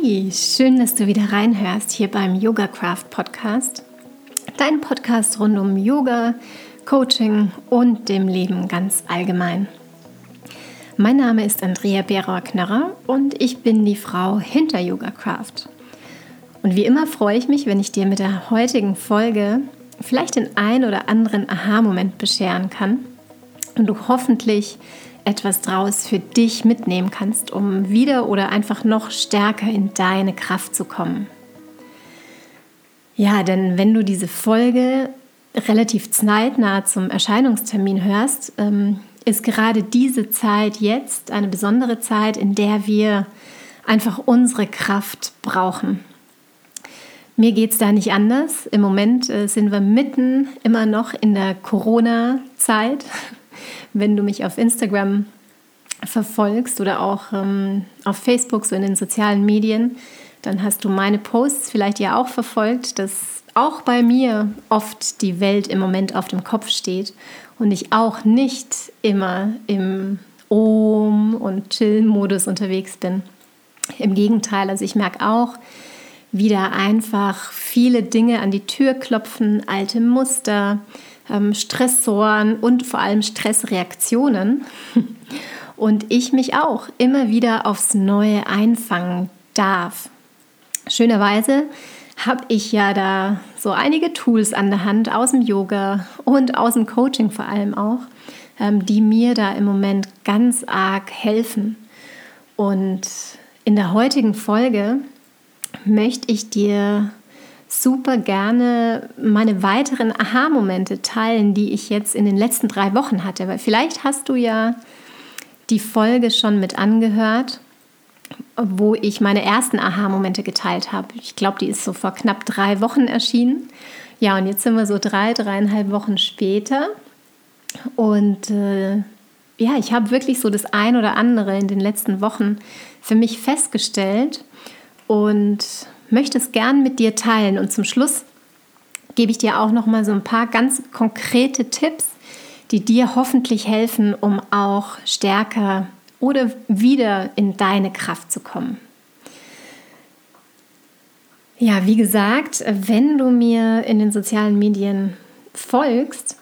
Hey, 0.00 0.30
schön, 0.32 0.78
dass 0.78 0.94
du 0.94 1.06
wieder 1.06 1.32
reinhörst 1.32 1.92
hier 1.92 2.08
beim 2.08 2.34
Yoga 2.34 2.66
Craft 2.66 3.10
Podcast. 3.10 3.84
Dein 4.56 4.80
Podcast 4.80 5.38
rund 5.38 5.58
um 5.58 5.76
Yoga, 5.76 6.34
Coaching 6.86 7.52
und 7.68 8.08
dem 8.08 8.26
Leben 8.26 8.68
ganz 8.68 9.04
allgemein. 9.06 9.68
Mein 10.96 11.18
Name 11.18 11.44
ist 11.44 11.62
Andrea 11.62 12.00
Berauer-Knörrer 12.00 12.96
und 13.06 13.40
ich 13.42 13.58
bin 13.58 13.84
die 13.84 13.94
Frau 13.94 14.38
hinter 14.38 14.80
Yoga 14.80 15.10
Craft. 15.10 15.68
Und 16.62 16.74
wie 16.74 16.86
immer 16.86 17.06
freue 17.06 17.36
ich 17.36 17.48
mich, 17.48 17.66
wenn 17.66 17.78
ich 17.78 17.92
dir 17.92 18.06
mit 18.06 18.18
der 18.18 18.48
heutigen 18.48 18.96
Folge 18.96 19.60
vielleicht 20.00 20.36
den 20.36 20.56
ein 20.56 20.84
oder 20.84 21.10
anderen 21.10 21.50
Aha-Moment 21.50 22.16
bescheren 22.16 22.70
kann 22.70 23.00
und 23.76 23.86
du 23.86 24.08
hoffentlich 24.08 24.78
etwas 25.24 25.60
draus 25.60 26.06
für 26.06 26.18
dich 26.18 26.64
mitnehmen 26.64 27.10
kannst, 27.10 27.50
um 27.50 27.88
wieder 27.88 28.28
oder 28.28 28.48
einfach 28.48 28.84
noch 28.84 29.10
stärker 29.10 29.68
in 29.68 29.94
deine 29.94 30.34
Kraft 30.34 30.74
zu 30.74 30.84
kommen. 30.84 31.26
Ja, 33.14 33.42
denn 33.42 33.78
wenn 33.78 33.94
du 33.94 34.02
diese 34.02 34.28
Folge 34.28 35.10
relativ 35.54 36.10
zeitnah 36.10 36.84
zum 36.84 37.10
Erscheinungstermin 37.10 38.02
hörst, 38.02 38.54
ähm, 38.58 39.00
ist 39.24 39.42
gerade 39.42 39.82
diese 39.82 40.30
Zeit 40.30 40.78
jetzt 40.78 41.30
eine 41.30 41.48
besondere 41.48 42.00
Zeit, 42.00 42.36
in 42.36 42.54
der 42.54 42.86
wir 42.86 43.26
einfach 43.86 44.18
unsere 44.18 44.66
Kraft 44.66 45.32
brauchen. 45.42 46.00
Mir 47.36 47.52
geht 47.52 47.72
es 47.72 47.78
da 47.78 47.92
nicht 47.92 48.12
anders. 48.12 48.66
Im 48.66 48.80
Moment 48.80 49.30
äh, 49.30 49.46
sind 49.46 49.72
wir 49.72 49.80
mitten 49.80 50.48
immer 50.62 50.86
noch 50.86 51.14
in 51.14 51.34
der 51.34 51.54
Corona-Zeit 51.54 53.04
wenn 53.92 54.16
du 54.16 54.22
mich 54.22 54.44
auf 54.44 54.58
Instagram 54.58 55.26
verfolgst 56.04 56.80
oder 56.80 57.00
auch 57.00 57.32
ähm, 57.32 57.84
auf 58.04 58.16
Facebook, 58.16 58.64
so 58.66 58.74
in 58.74 58.82
den 58.82 58.96
sozialen 58.96 59.44
Medien, 59.44 59.96
dann 60.42 60.62
hast 60.62 60.84
du 60.84 60.88
meine 60.88 61.18
Posts 61.18 61.70
vielleicht 61.70 62.00
ja 62.00 62.16
auch 62.16 62.28
verfolgt, 62.28 62.98
dass 62.98 63.42
auch 63.54 63.82
bei 63.82 64.02
mir 64.02 64.50
oft 64.68 65.22
die 65.22 65.40
Welt 65.40 65.68
im 65.68 65.78
Moment 65.78 66.16
auf 66.16 66.28
dem 66.28 66.42
Kopf 66.42 66.68
steht 66.68 67.12
und 67.58 67.70
ich 67.70 67.92
auch 67.92 68.24
nicht 68.24 68.92
immer 69.02 69.50
im 69.66 70.18
Ohm- 70.48 71.34
und 71.34 71.70
Chill-Modus 71.70 72.46
unterwegs 72.46 72.96
bin. 72.96 73.22
Im 73.98 74.14
Gegenteil, 74.14 74.70
also 74.70 74.84
ich 74.84 74.94
merke 74.94 75.26
auch, 75.26 75.54
wieder 76.32 76.72
einfach 76.72 77.52
viele 77.52 78.02
Dinge 78.02 78.40
an 78.40 78.50
die 78.50 78.66
Tür 78.66 78.94
klopfen, 78.94 79.62
alte 79.68 80.00
Muster, 80.00 80.78
ähm, 81.30 81.54
Stressoren 81.54 82.56
und 82.56 82.86
vor 82.86 83.00
allem 83.00 83.22
Stressreaktionen. 83.22 84.64
Und 85.74 86.06
ich 86.10 86.32
mich 86.32 86.54
auch 86.54 86.88
immer 86.98 87.26
wieder 87.28 87.66
aufs 87.66 87.94
Neue 87.94 88.46
einfangen 88.46 89.30
darf. 89.54 90.10
Schönerweise 90.86 91.64
habe 92.24 92.44
ich 92.48 92.70
ja 92.70 92.92
da 92.94 93.40
so 93.58 93.70
einige 93.70 94.12
Tools 94.12 94.52
an 94.52 94.70
der 94.70 94.84
Hand 94.84 95.12
aus 95.12 95.32
dem 95.32 95.42
Yoga 95.42 96.06
und 96.24 96.56
aus 96.56 96.74
dem 96.74 96.86
Coaching 96.86 97.30
vor 97.30 97.46
allem 97.46 97.74
auch, 97.74 98.00
ähm, 98.60 98.86
die 98.86 99.00
mir 99.00 99.34
da 99.34 99.52
im 99.52 99.64
Moment 99.64 100.08
ganz 100.24 100.62
arg 100.64 101.10
helfen. 101.10 101.76
Und 102.56 103.08
in 103.64 103.74
der 103.74 103.92
heutigen 103.92 104.34
Folge 104.34 104.98
möchte 105.84 106.30
ich 106.30 106.50
dir 106.50 107.10
super 107.72 108.18
gerne 108.18 109.08
meine 109.16 109.62
weiteren 109.62 110.12
Aha-Momente 110.12 111.00
teilen, 111.00 111.54
die 111.54 111.72
ich 111.72 111.88
jetzt 111.88 112.14
in 112.14 112.26
den 112.26 112.36
letzten 112.36 112.68
drei 112.68 112.94
Wochen 112.94 113.24
hatte. 113.24 113.48
Weil 113.48 113.58
vielleicht 113.58 114.04
hast 114.04 114.28
du 114.28 114.34
ja 114.34 114.74
die 115.70 115.78
Folge 115.78 116.30
schon 116.30 116.60
mit 116.60 116.78
angehört, 116.78 117.60
wo 118.56 118.94
ich 118.94 119.22
meine 119.22 119.42
ersten 119.42 119.78
Aha-Momente 119.78 120.42
geteilt 120.42 120.92
habe. 120.92 121.08
Ich 121.14 121.34
glaube, 121.34 121.58
die 121.58 121.68
ist 121.68 121.82
so 121.82 121.94
vor 121.94 122.10
knapp 122.12 122.44
drei 122.44 122.80
Wochen 122.82 123.06
erschienen. 123.06 123.68
Ja, 124.20 124.36
und 124.36 124.46
jetzt 124.46 124.62
sind 124.62 124.76
wir 124.76 124.86
so 124.86 124.98
drei, 124.98 125.32
dreieinhalb 125.32 125.90
Wochen 125.90 126.18
später. 126.18 126.88
Und 127.96 128.50
äh, 128.50 128.96
ja, 129.56 129.78
ich 129.78 129.94
habe 129.94 130.10
wirklich 130.10 130.40
so 130.40 130.50
das 130.50 130.66
ein 130.66 130.96
oder 130.96 131.16
andere 131.16 131.58
in 131.58 131.68
den 131.68 131.80
letzten 131.80 132.20
Wochen 132.20 132.58
für 133.00 133.14
mich 133.14 133.38
festgestellt. 133.38 134.44
Und 135.06 135.86
möchte 136.12 136.38
es 136.38 136.52
gern 136.52 136.82
mit 136.82 136.98
dir 136.98 137.14
teilen. 137.14 137.58
Und 137.58 137.72
zum 137.72 137.84
Schluss 137.84 138.24
gebe 139.14 139.30
ich 139.30 139.38
dir 139.38 139.58
auch 139.58 139.72
noch 139.72 139.86
mal 139.86 140.04
so 140.04 140.12
ein 140.12 140.24
paar 140.24 140.46
ganz 140.46 140.82
konkrete 140.92 141.70
Tipps, 141.70 142.06
die 142.70 142.84
dir 142.84 143.16
hoffentlich 143.16 143.66
helfen, 143.66 144.14
um 144.14 144.40
auch 144.50 144.98
stärker 145.04 145.88
oder 146.20 146.52
wieder 146.68 147.30
in 147.34 147.56
deine 147.56 147.92
Kraft 147.92 148.30
zu 148.30 148.40
kommen. 148.40 148.78
Ja, 151.58 151.86
wie 151.86 151.96
gesagt, 151.96 152.64
wenn 152.66 153.18
du 153.18 153.30
mir 153.30 153.84
in 153.84 153.98
den 153.98 154.12
sozialen 154.12 154.58
Medien 154.58 155.16
folgst, 155.54 156.36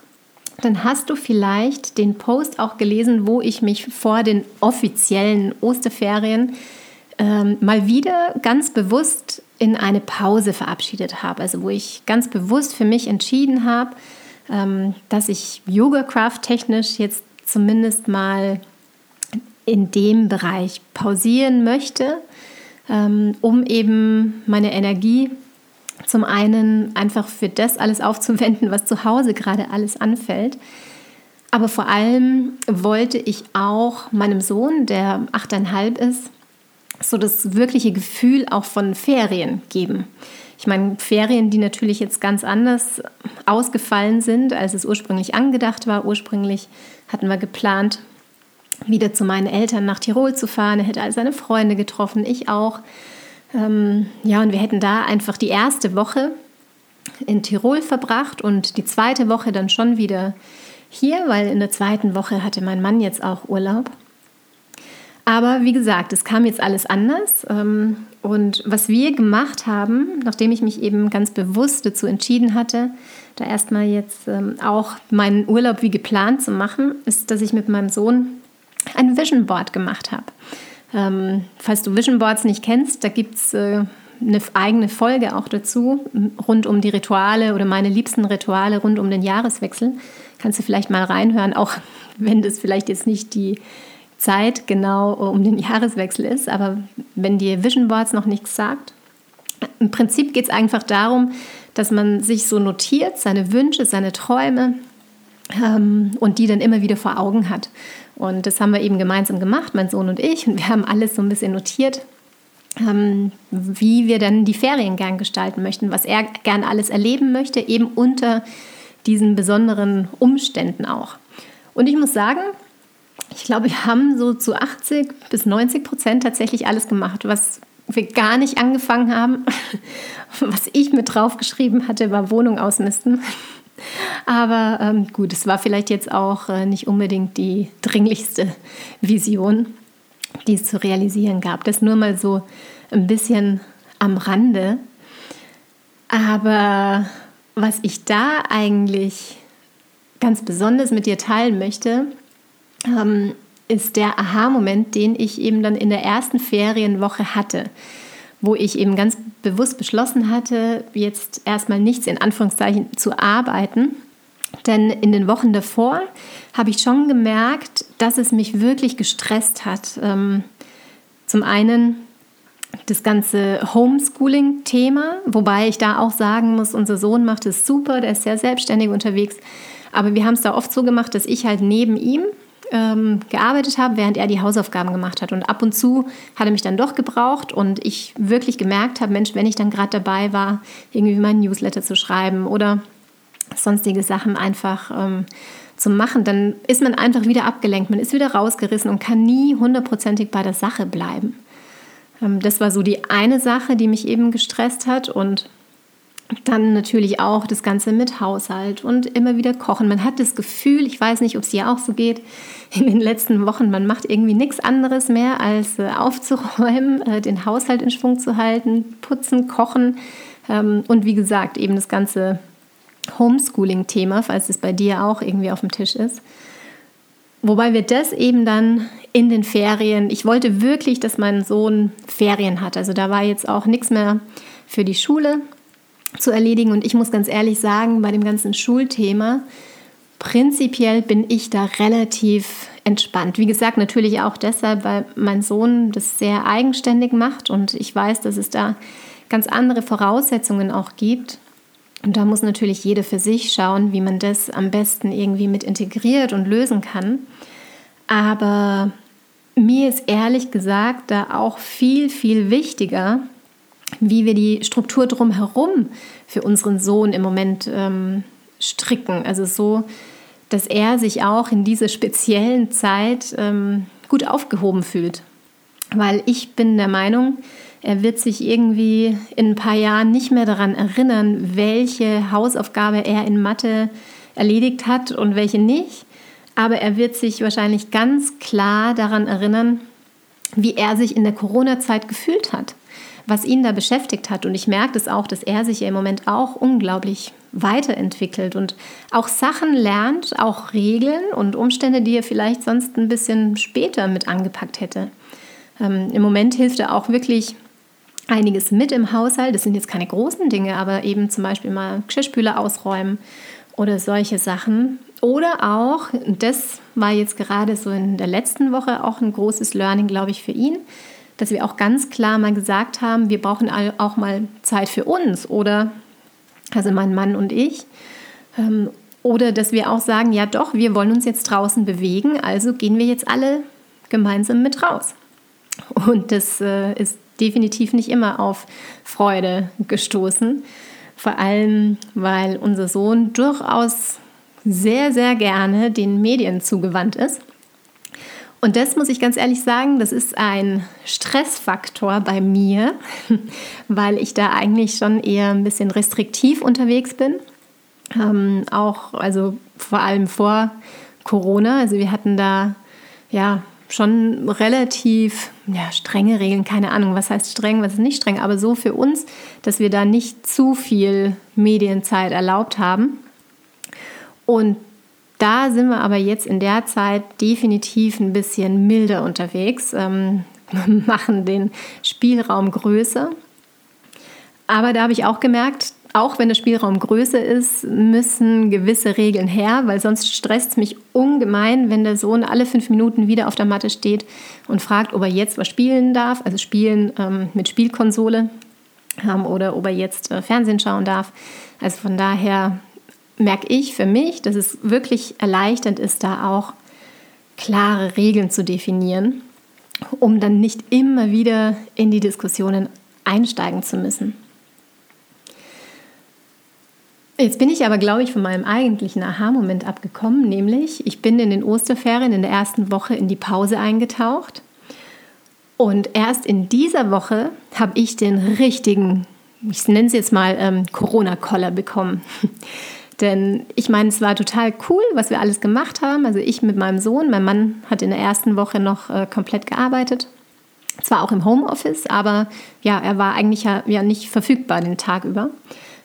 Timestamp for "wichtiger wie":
262.50-264.25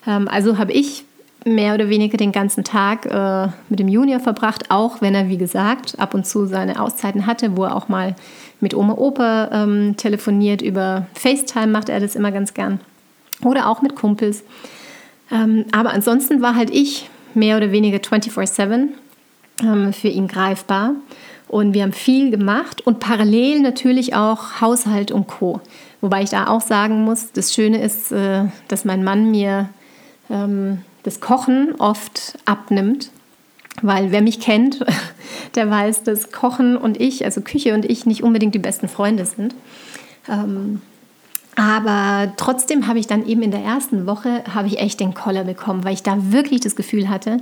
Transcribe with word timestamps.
Ähm, 0.07 0.27
also 0.27 0.57
habe 0.57 0.74
ich 0.74 1.05
mehr 1.45 1.75
oder 1.75 1.89
weniger 1.89 2.17
den 2.17 2.31
ganzen 2.31 2.63
Tag 2.63 3.05
äh, 3.05 3.48
mit 3.69 3.79
dem 3.79 3.88
Junior 3.88 4.19
verbracht, 4.19 4.72
auch 4.72 5.01
wenn 5.01 5.13
er, 5.13 5.29
wie 5.29 5.38
gesagt, 5.38 5.98
ab 6.00 6.13
und 6.13 6.25
zu 6.25 6.48
seine 6.48 6.81
Auszeiten 6.81 7.27
hatte, 7.27 7.55
wo 7.55 7.65
er 7.65 7.75
auch 7.75 7.88
mal 7.88 8.15
mit 8.60 8.74
Oma 8.74 8.93
Opa 8.93 9.50
ähm, 9.51 9.95
telefoniert. 9.95 10.62
Über 10.62 11.05
FaceTime 11.13 11.67
macht 11.67 11.89
er 11.89 12.00
das 12.00 12.15
immer 12.15 12.31
ganz 12.31 12.53
gern. 12.53 12.79
Oder 13.43 13.69
auch 13.69 13.81
mit 13.81 13.95
Kumpels. 13.95 14.43
Ähm, 15.32 15.65
aber 15.72 15.91
ansonsten 15.91 16.41
war 16.41 16.55
halt 16.55 16.70
ich 16.70 17.10
mehr 17.34 17.58
oder 17.58 17.72
weniger 17.72 17.98
24-7 17.98 18.89
ähm, 19.62 19.94
für 19.94 20.08
ihn 20.08 20.27
greifbar. 20.27 20.94
Und 21.48 21.74
wir 21.74 21.84
haben 21.84 21.94
viel 21.94 22.32
gemacht 22.32 22.86
und 22.86 23.00
parallel 23.00 23.62
natürlich 23.62 24.15
auch 24.15 24.62
Haushalt 24.62 25.12
und 25.12 25.27
Co. 25.27 25.62
Wobei 26.01 26.24
ich 26.24 26.32
da 26.32 26.48
auch 26.48 26.62
sagen 26.62 27.03
muss, 27.03 27.32
das 27.34 27.53
Schöne 27.53 27.82
ist, 27.82 28.12
äh, 28.12 28.46
dass 28.67 28.84
mein 28.84 29.03
Mann 29.03 29.29
mir 29.32 29.70
ähm, 30.29 30.79
das 31.03 31.20
Kochen 31.20 31.75
oft 31.77 32.38
abnimmt. 32.46 33.12
Weil 33.82 34.12
wer 34.12 34.22
mich 34.22 34.39
kennt, 34.39 34.84
der 35.55 35.70
weiß, 35.70 36.03
dass 36.03 36.32
Kochen 36.32 36.77
und 36.77 37.00
ich, 37.00 37.25
also 37.25 37.41
Küche 37.41 37.74
und 37.74 37.86
ich, 37.86 38.05
nicht 38.05 38.24
unbedingt 38.24 38.55
die 38.55 38.60
besten 38.60 38.88
Freunde 38.88 39.25
sind. 39.25 39.53
Ähm, 40.27 40.82
aber 41.55 42.33
trotzdem 42.35 42.88
habe 42.88 43.00
ich 43.00 43.07
dann 43.07 43.25
eben 43.25 43.41
in 43.41 43.51
der 43.51 43.62
ersten 43.62 44.05
Woche 44.05 44.43
habe 44.53 44.67
ich 44.67 44.79
echt 44.79 45.00
den 45.00 45.13
Koller 45.13 45.45
bekommen, 45.45 45.83
weil 45.83 45.93
ich 45.93 46.03
da 46.03 46.31
wirklich 46.31 46.62
das 46.62 46.75
Gefühl 46.75 47.09
hatte, 47.09 47.38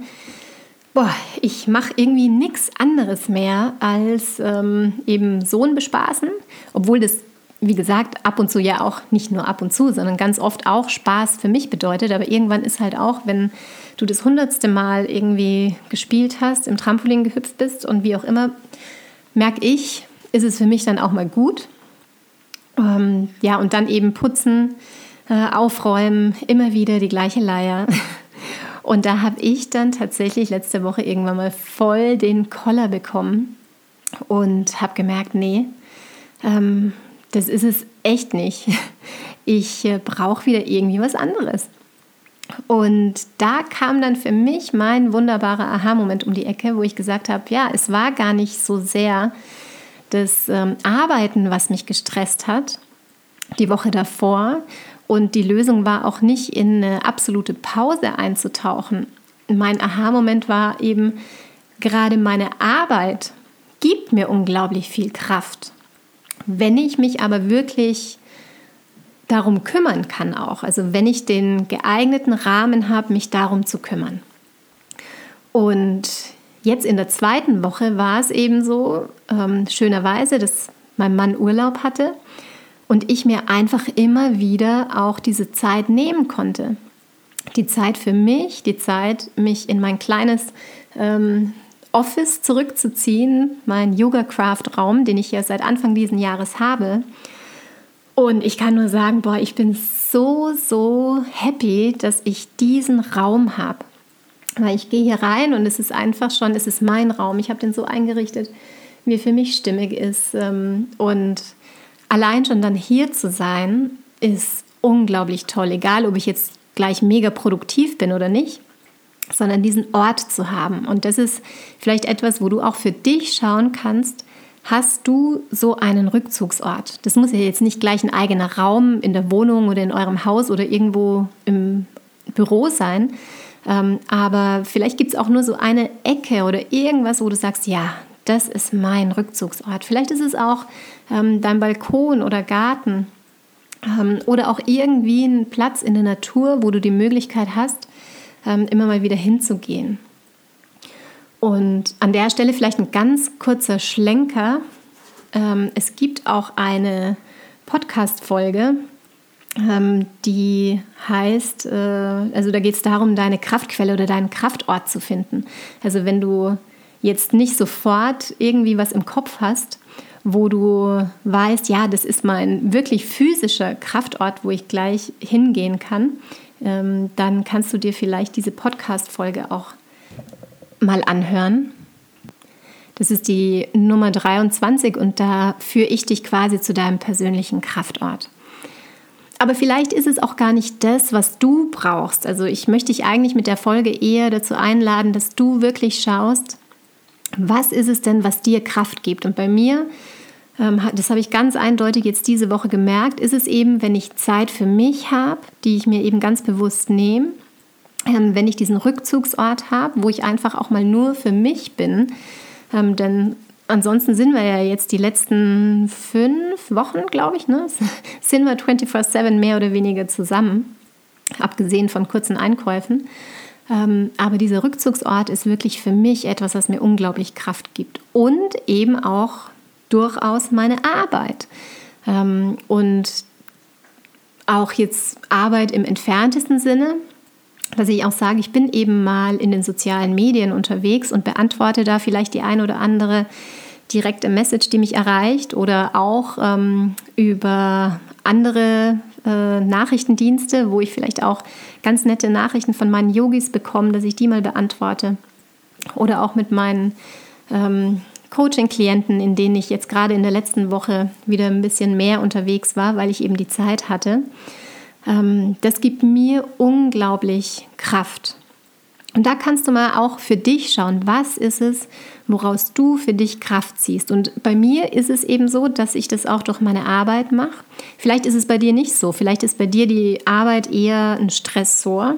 boah, 0.93 1.09
ich 1.41 1.67
mache 1.67 1.93
irgendwie 1.95 2.29
nichts 2.29 2.69
anderes 2.77 3.27
mehr 3.27 3.73
als 3.79 4.39
ähm, 4.39 4.93
eben 5.07 5.43
Sohn 5.43 5.73
bespaßen, 5.73 6.29
obwohl 6.73 6.99
das, 6.99 7.17
wie 7.61 7.73
gesagt, 7.73 8.23
ab 8.23 8.37
und 8.37 8.51
zu 8.51 8.59
ja 8.59 8.81
auch 8.81 9.01
nicht 9.09 9.31
nur 9.31 9.47
ab 9.47 9.61
und 9.61 9.73
zu, 9.73 9.91
sondern 9.91 10.17
ganz 10.17 10.37
oft 10.37 10.67
auch 10.67 10.89
Spaß 10.89 11.37
für 11.37 11.47
mich 11.47 11.71
bedeutet. 11.71 12.11
Aber 12.11 12.29
irgendwann 12.29 12.63
ist 12.63 12.79
halt 12.79 12.95
auch, 12.95 13.21
wenn 13.25 13.51
du 13.97 14.05
das 14.05 14.23
hundertste 14.23 14.67
Mal 14.67 15.05
irgendwie 15.05 15.75
gespielt 15.89 16.37
hast, 16.41 16.67
im 16.67 16.77
Trampolin 16.77 17.23
gehüpft 17.23 17.57
bist 17.57 17.85
und 17.85 18.03
wie 18.03 18.15
auch 18.15 18.23
immer, 18.23 18.51
merke 19.33 19.65
ich, 19.65 20.05
ist 20.31 20.43
es 20.43 20.57
für 20.57 20.67
mich 20.67 20.83
dann 20.83 20.99
auch 20.99 21.11
mal 21.11 21.27
gut. 21.27 21.67
Ähm, 22.83 23.29
ja, 23.41 23.57
und 23.57 23.73
dann 23.73 23.87
eben 23.87 24.13
putzen, 24.13 24.75
äh, 25.29 25.47
aufräumen, 25.51 26.35
immer 26.47 26.73
wieder 26.73 26.99
die 26.99 27.09
gleiche 27.09 27.39
Leier. 27.39 27.87
Und 28.83 29.05
da 29.05 29.21
habe 29.21 29.39
ich 29.39 29.69
dann 29.69 29.93
tatsächlich 29.93 30.49
letzte 30.49 30.83
Woche 30.83 31.03
irgendwann 31.03 31.37
mal 31.37 31.51
voll 31.51 32.17
den 32.17 32.49
Koller 32.49 32.89
bekommen 32.89 33.55
und 34.27 34.81
habe 34.81 34.93
gemerkt, 34.93 35.35
nee, 35.35 35.67
ähm, 36.43 36.91
das 37.31 37.47
ist 37.47 37.63
es 37.63 37.85
echt 38.03 38.33
nicht. 38.33 38.67
Ich 39.45 39.83
äh, 39.83 39.99
brauche 40.01 40.45
wieder 40.45 40.67
irgendwie 40.67 41.01
was 41.01 41.15
anderes. 41.15 41.67
Und 42.67 43.15
da 43.39 43.61
kam 43.61 44.01
dann 44.01 44.15
für 44.15 44.31
mich 44.31 44.71
mein 44.71 45.11
wunderbarer 45.11 45.67
Aha-Moment 45.67 46.23
um 46.23 46.33
die 46.33 46.45
Ecke, 46.45 46.77
wo 46.77 46.81
ich 46.81 46.95
gesagt 46.95 47.27
habe, 47.27 47.43
ja, 47.49 47.69
es 47.73 47.91
war 47.91 48.13
gar 48.13 48.31
nicht 48.31 48.57
so 48.57 48.79
sehr 48.79 49.33
das 50.13 50.49
ähm, 50.49 50.77
Arbeiten, 50.83 51.49
was 51.49 51.69
mich 51.69 51.85
gestresst 51.85 52.47
hat, 52.47 52.79
die 53.59 53.69
Woche 53.69 53.91
davor, 53.91 54.61
und 55.07 55.35
die 55.35 55.43
Lösung 55.43 55.85
war 55.85 56.05
auch 56.05 56.21
nicht 56.21 56.55
in 56.55 56.83
eine 56.83 57.05
absolute 57.05 57.53
Pause 57.53 58.17
einzutauchen. 58.17 59.07
Mein 59.47 59.81
Aha-Moment 59.81 60.47
war 60.47 60.79
eben, 60.81 61.19
gerade 61.79 62.17
meine 62.17 62.49
Arbeit 62.59 63.33
gibt 63.79 64.13
mir 64.13 64.29
unglaublich 64.29 64.89
viel 64.89 65.11
Kraft. 65.11 65.73
Wenn 66.45 66.77
ich 66.77 66.97
mich 66.97 67.19
aber 67.19 67.49
wirklich 67.49 68.17
darum 69.27 69.63
kümmern 69.63 70.07
kann 70.07 70.33
auch, 70.33 70.63
also 70.63 70.93
wenn 70.93 71.07
ich 71.07 71.25
den 71.25 71.67
geeigneten 71.67 72.33
Rahmen 72.33 72.89
habe, 72.89 73.13
mich 73.13 73.29
darum 73.29 73.65
zu 73.65 73.79
kümmern. 73.79 74.21
Und 75.51 76.09
jetzt 76.63 76.85
in 76.85 76.97
der 76.97 77.07
zweiten 77.07 77.63
Woche 77.63 77.97
war 77.97 78.19
es 78.19 78.31
eben 78.31 78.63
so, 78.63 79.07
ähm, 79.29 79.67
schönerweise, 79.67 80.39
dass 80.39 80.69
mein 80.97 81.15
Mann 81.15 81.37
Urlaub 81.37 81.79
hatte 81.83 82.13
und 82.87 83.11
ich 83.11 83.25
mir 83.25 83.49
einfach 83.49 83.87
immer 83.95 84.39
wieder 84.39 84.87
auch 84.95 85.19
diese 85.19 85.51
Zeit 85.51 85.89
nehmen 85.89 86.27
konnte. 86.27 86.75
Die 87.55 87.67
Zeit 87.67 87.97
für 87.97 88.13
mich, 88.13 88.63
die 88.63 88.77
Zeit, 88.77 89.29
mich 89.35 89.69
in 89.69 89.79
mein 89.79 89.99
kleines 89.99 90.53
ähm, 90.95 91.53
Office 91.91 92.41
zurückzuziehen, 92.41 93.57
mein 93.65 93.93
Yoga-Craft-Raum, 93.93 95.05
den 95.05 95.17
ich 95.17 95.31
ja 95.31 95.43
seit 95.43 95.61
Anfang 95.61 95.93
dieses 95.93 96.19
Jahres 96.19 96.59
habe. 96.59 97.03
Und 98.15 98.43
ich 98.43 98.57
kann 98.57 98.75
nur 98.75 98.89
sagen, 98.89 99.21
boah, 99.21 99.37
ich 99.37 99.55
bin 99.55 99.77
so, 100.11 100.53
so 100.53 101.23
happy, 101.31 101.95
dass 101.97 102.21
ich 102.25 102.47
diesen 102.57 102.99
Raum 102.99 103.57
habe. 103.57 103.79
Weil 104.57 104.75
ich 104.75 104.89
gehe 104.89 105.03
hier 105.03 105.21
rein 105.23 105.53
und 105.53 105.65
es 105.65 105.79
ist 105.79 105.91
einfach 105.91 106.31
schon, 106.31 106.51
es 106.51 106.67
ist 106.67 106.81
mein 106.81 107.11
Raum. 107.11 107.39
Ich 107.39 107.49
habe 107.49 107.59
den 107.59 107.73
so 107.73 107.85
eingerichtet, 107.85 108.49
wie 109.05 109.13
er 109.13 109.19
für 109.19 109.33
mich 109.33 109.55
stimmig 109.55 109.93
ist. 109.93 110.35
Ähm, 110.35 110.87
und 110.97 111.41
allein 112.09 112.45
schon 112.45 112.61
dann 112.61 112.75
hier 112.75 113.11
zu 113.11 113.31
sein, 113.31 113.91
ist 114.19 114.63
unglaublich 114.81 115.45
toll, 115.45 115.71
egal 115.71 116.05
ob 116.05 116.15
ich 116.15 116.25
jetzt 116.25 116.53
gleich 116.75 117.01
mega 117.01 117.29
produktiv 117.29 117.97
bin 117.97 118.11
oder 118.11 118.29
nicht, 118.29 118.61
sondern 119.33 119.63
diesen 119.63 119.87
Ort 119.93 120.19
zu 120.19 120.51
haben. 120.51 120.85
Und 120.85 121.05
das 121.05 121.17
ist 121.17 121.41
vielleicht 121.79 122.05
etwas, 122.05 122.41
wo 122.41 122.49
du 122.49 122.61
auch 122.61 122.75
für 122.75 122.91
dich 122.91 123.33
schauen 123.33 123.71
kannst, 123.71 124.25
hast 124.63 125.07
du 125.07 125.43
so 125.51 125.75
einen 125.75 126.07
Rückzugsort? 126.07 127.05
Das 127.05 127.15
muss 127.15 127.31
ja 127.31 127.39
jetzt 127.39 127.61
nicht 127.61 127.79
gleich 127.79 128.03
ein 128.03 128.13
eigener 128.13 128.57
Raum 128.57 129.01
in 129.01 129.13
der 129.13 129.31
Wohnung 129.31 129.67
oder 129.67 129.83
in 129.83 129.91
eurem 129.91 130.25
Haus 130.25 130.49
oder 130.49 130.63
irgendwo 130.63 131.27
im 131.45 131.85
Büro 132.33 132.69
sein, 132.69 133.13
ähm, 133.67 133.99
aber 134.07 134.63
vielleicht 134.65 134.97
gibt 134.97 135.13
es 135.13 135.19
auch 135.19 135.29
nur 135.29 135.43
so 135.43 135.55
eine 135.55 135.89
Ecke 136.03 136.43
oder 136.43 136.71
irgendwas, 136.71 137.21
wo 137.21 137.29
du 137.29 137.35
sagst, 137.35 137.67
ja, 137.67 137.93
das 138.25 138.47
ist 138.47 138.73
mein 138.73 139.11
Rückzugsort. 139.11 139.83
Vielleicht 139.83 140.11
ist 140.11 140.21
es 140.21 140.35
auch 140.35 140.65
ähm, 141.11 141.41
dein 141.41 141.59
Balkon 141.59 142.21
oder 142.21 142.43
Garten 142.43 143.07
ähm, 143.85 144.19
oder 144.25 144.49
auch 144.49 144.59
irgendwie 144.65 145.25
ein 145.25 145.49
Platz 145.49 145.81
in 145.81 145.93
der 145.93 146.03
Natur, 146.03 146.63
wo 146.63 146.71
du 146.71 146.79
die 146.79 146.91
Möglichkeit 146.91 147.49
hast, 147.55 147.87
ähm, 148.45 148.67
immer 148.69 148.85
mal 148.85 149.01
wieder 149.01 149.15
hinzugehen. 149.15 149.99
Und 151.39 151.95
an 151.99 152.13
der 152.13 152.29
Stelle 152.29 152.53
vielleicht 152.53 152.79
ein 152.79 152.91
ganz 152.91 153.31
kurzer 153.37 153.79
Schlenker. 153.79 154.61
Ähm, 155.33 155.71
es 155.75 155.95
gibt 155.97 156.25
auch 156.25 156.53
eine 156.55 157.17
Podcast-Folge, 157.65 158.75
die 159.55 160.81
heißt, 161.07 161.67
äh, 161.67 161.75
also 161.75 162.51
da 162.51 162.59
geht 162.59 162.75
es 162.75 162.81
darum, 162.81 163.15
deine 163.15 163.37
Kraftquelle 163.37 163.93
oder 163.93 164.05
deinen 164.05 164.29
Kraftort 164.29 164.89
zu 164.89 164.99
finden. 164.99 165.45
Also 165.83 166.05
wenn 166.05 166.21
du 166.21 166.57
jetzt 167.01 167.33
nicht 167.33 167.57
sofort 167.57 168.33
irgendwie 168.39 168.77
was 168.77 168.91
im 168.91 169.05
Kopf 169.05 169.37
hast, 169.41 169.79
wo 170.23 170.47
du 170.47 171.07
weißt, 171.25 171.69
ja, 171.69 171.87
das 171.87 172.05
ist 172.05 172.23
mein 172.23 172.73
wirklich 172.73 173.05
physischer 173.05 173.75
Kraftort, 173.75 174.43
wo 174.43 174.51
ich 174.51 174.67
gleich 174.67 175.11
hingehen 175.19 175.79
kann, 175.79 176.11
ähm, 176.63 177.11
dann 177.15 177.43
kannst 177.43 177.73
du 177.73 177.77
dir 177.77 177.93
vielleicht 177.93 178.35
diese 178.37 178.51
Podcast-Folge 178.51 179.51
auch 179.51 179.73
mal 180.79 181.03
anhören. 181.05 181.71
Das 182.95 183.11
ist 183.11 183.27
die 183.27 183.67
Nummer 183.73 184.11
23 184.11 184.95
und 184.97 185.19
da 185.19 185.55
führe 185.59 185.87
ich 185.87 186.05
dich 186.05 186.23
quasi 186.23 186.61
zu 186.61 186.73
deinem 186.73 186.99
persönlichen 186.99 187.59
Kraftort. 187.59 188.29
Aber 189.39 189.55
vielleicht 189.55 189.93
ist 189.93 190.07
es 190.07 190.21
auch 190.21 190.35
gar 190.35 190.53
nicht 190.53 190.83
das, 190.83 191.11
was 191.11 191.39
du 191.39 191.69
brauchst. 191.71 192.25
Also 192.25 192.45
ich 192.45 192.67
möchte 192.67 192.87
dich 192.87 193.03
eigentlich 193.03 193.35
mit 193.35 193.47
der 193.47 193.57
Folge 193.57 193.89
eher 193.89 194.29
dazu 194.29 194.55
einladen, 194.55 195.11
dass 195.11 195.35
du 195.35 195.61
wirklich 195.61 196.01
schaust, 196.01 196.57
was 197.37 197.71
ist 197.71 197.87
es 197.87 198.01
denn, 198.01 198.23
was 198.23 198.41
dir 198.41 198.63
Kraft 198.63 199.03
gibt? 199.03 199.25
Und 199.25 199.35
bei 199.35 199.47
mir, 199.47 199.87
ähm, 200.59 200.81
das 200.93 201.09
habe 201.09 201.19
ich 201.19 201.29
ganz 201.29 201.55
eindeutig 201.55 202.05
jetzt 202.05 202.27
diese 202.27 202.49
Woche 202.49 202.69
gemerkt, 202.69 203.19
ist 203.19 203.33
es 203.33 203.47
eben, 203.47 203.81
wenn 203.81 203.95
ich 203.95 204.15
Zeit 204.15 204.51
für 204.51 204.65
mich 204.65 205.11
habe, 205.11 205.41
die 205.63 205.75
ich 205.75 205.87
mir 205.87 206.03
eben 206.03 206.19
ganz 206.19 206.43
bewusst 206.43 206.89
nehme, 206.89 207.29
ähm, 208.05 208.35
wenn 208.35 208.47
ich 208.47 208.55
diesen 208.55 208.77
Rückzugsort 208.77 209.71
habe, 209.71 210.03
wo 210.03 210.09
ich 210.09 210.23
einfach 210.23 210.55
auch 210.55 210.69
mal 210.69 210.83
nur 210.83 211.15
für 211.15 211.31
mich 211.31 211.73
bin. 211.73 212.13
Ähm, 212.71 212.95
denn 212.95 213.35
ansonsten 213.67 214.15
sind 214.15 214.33
wir 214.33 214.43
ja 214.43 214.61
jetzt 214.61 214.91
die 214.91 214.97
letzten 214.97 215.89
fünf 215.89 216.69
Wochen, 216.69 217.05
glaube 217.09 217.37
ich, 217.37 217.47
ne, 217.47 217.67
sind 218.21 218.45
wir 218.45 218.57
24-7 218.57 219.31
mehr 219.31 219.57
oder 219.57 219.73
weniger 219.73 220.07
zusammen, 220.07 220.75
abgesehen 221.39 221.89
von 221.89 222.07
kurzen 222.07 222.37
Einkäufen. 222.37 223.07
Ähm, 223.69 224.11
aber 224.17 224.37
dieser 224.37 224.63
Rückzugsort 224.63 225.29
ist 225.29 225.45
wirklich 225.45 225.81
für 225.81 225.91
mich 225.91 226.25
etwas, 226.25 226.53
was 226.53 226.67
mir 226.67 226.81
unglaublich 226.81 227.33
Kraft 227.33 227.73
gibt 227.73 228.01
und 228.11 228.55
eben 228.67 228.99
auch 228.99 229.49
durchaus 229.89 230.51
meine 230.51 230.83
Arbeit. 230.83 231.47
Ähm, 232.05 232.57
und 232.67 233.23
auch 234.45 234.73
jetzt 234.73 235.17
Arbeit 235.29 235.71
im 235.71 235.85
entferntesten 235.85 236.59
Sinne, 236.59 236.95
dass 237.75 237.89
ich 237.89 238.05
auch 238.05 238.11
sage, 238.11 238.39
ich 238.39 238.51
bin 238.51 238.71
eben 238.71 239.03
mal 239.03 239.35
in 239.35 239.51
den 239.51 239.63
sozialen 239.63 240.15
Medien 240.15 240.51
unterwegs 240.51 241.11
und 241.11 241.23
beantworte 241.23 241.83
da 241.83 241.99
vielleicht 241.99 242.33
die 242.33 242.41
ein 242.41 242.61
oder 242.61 242.77
andere 242.77 243.25
direkte 243.93 244.29
Message, 244.29 244.69
die 244.69 244.77
mich 244.77 244.95
erreicht 244.95 245.53
oder 245.53 245.91
auch 245.93 246.37
ähm, 246.41 246.95
über 247.15 247.99
andere 248.23 248.99
äh, 249.25 249.59
Nachrichtendienste, 249.59 250.71
wo 250.71 250.81
ich 250.81 250.91
vielleicht 250.91 251.23
auch 251.23 251.43
ganz 251.83 252.05
nette 252.05 252.29
Nachrichten 252.29 252.73
von 252.73 252.89
meinen 252.89 253.09
Yogis 253.09 253.51
bekomme, 253.51 253.91
dass 253.91 254.03
ich 254.03 254.15
die 254.15 254.27
mal 254.27 254.41
beantworte. 254.41 255.17
Oder 255.95 256.23
auch 256.23 256.35
mit 256.35 256.51
meinen 256.51 256.93
ähm, 257.51 258.01
Coaching-Klienten, 258.29 259.19
in 259.19 259.35
denen 259.35 259.55
ich 259.55 259.69
jetzt 259.69 259.89
gerade 259.89 260.13
in 260.13 260.23
der 260.23 260.31
letzten 260.31 260.71
Woche 260.71 261.11
wieder 261.25 261.47
ein 261.47 261.61
bisschen 261.61 261.95
mehr 261.95 262.21
unterwegs 262.21 262.75
war, 262.75 262.95
weil 262.95 263.09
ich 263.09 263.23
eben 263.23 263.37
die 263.37 263.47
Zeit 263.47 263.89
hatte. 263.89 264.23
Ähm, 265.07 265.55
das 265.61 265.81
gibt 265.81 266.03
mir 266.03 266.47
unglaublich 266.57 267.67
Kraft. 267.77 268.37
Und 269.15 269.27
da 269.27 269.35
kannst 269.35 269.67
du 269.67 269.71
mal 269.71 269.95
auch 269.95 270.17
für 270.17 270.37
dich 270.37 270.73
schauen, 270.73 271.01
was 271.05 271.37
ist 271.37 271.61
es, 271.61 271.87
woraus 272.27 272.73
du 272.73 272.97
für 272.97 273.13
dich 273.13 273.39
Kraft 273.39 273.79
ziehst. 273.79 274.09
Und 274.09 274.31
bei 274.41 274.55
mir 274.55 274.93
ist 274.93 275.11
es 275.11 275.23
eben 275.23 275.47
so, 275.47 275.67
dass 275.67 275.93
ich 275.93 276.07
das 276.07 276.25
auch 276.25 276.41
durch 276.41 276.61
meine 276.61 276.85
Arbeit 276.85 277.31
mache. 277.31 277.63
Vielleicht 277.97 278.25
ist 278.25 278.33
es 278.33 278.47
bei 278.47 278.57
dir 278.57 278.73
nicht 278.73 278.95
so. 278.95 279.11
Vielleicht 279.11 279.43
ist 279.43 279.59
bei 279.59 279.67
dir 279.67 279.85
die 279.85 280.25
Arbeit 280.25 280.71
eher 280.71 281.17
ein 281.19 281.29
Stressor, 281.29 282.15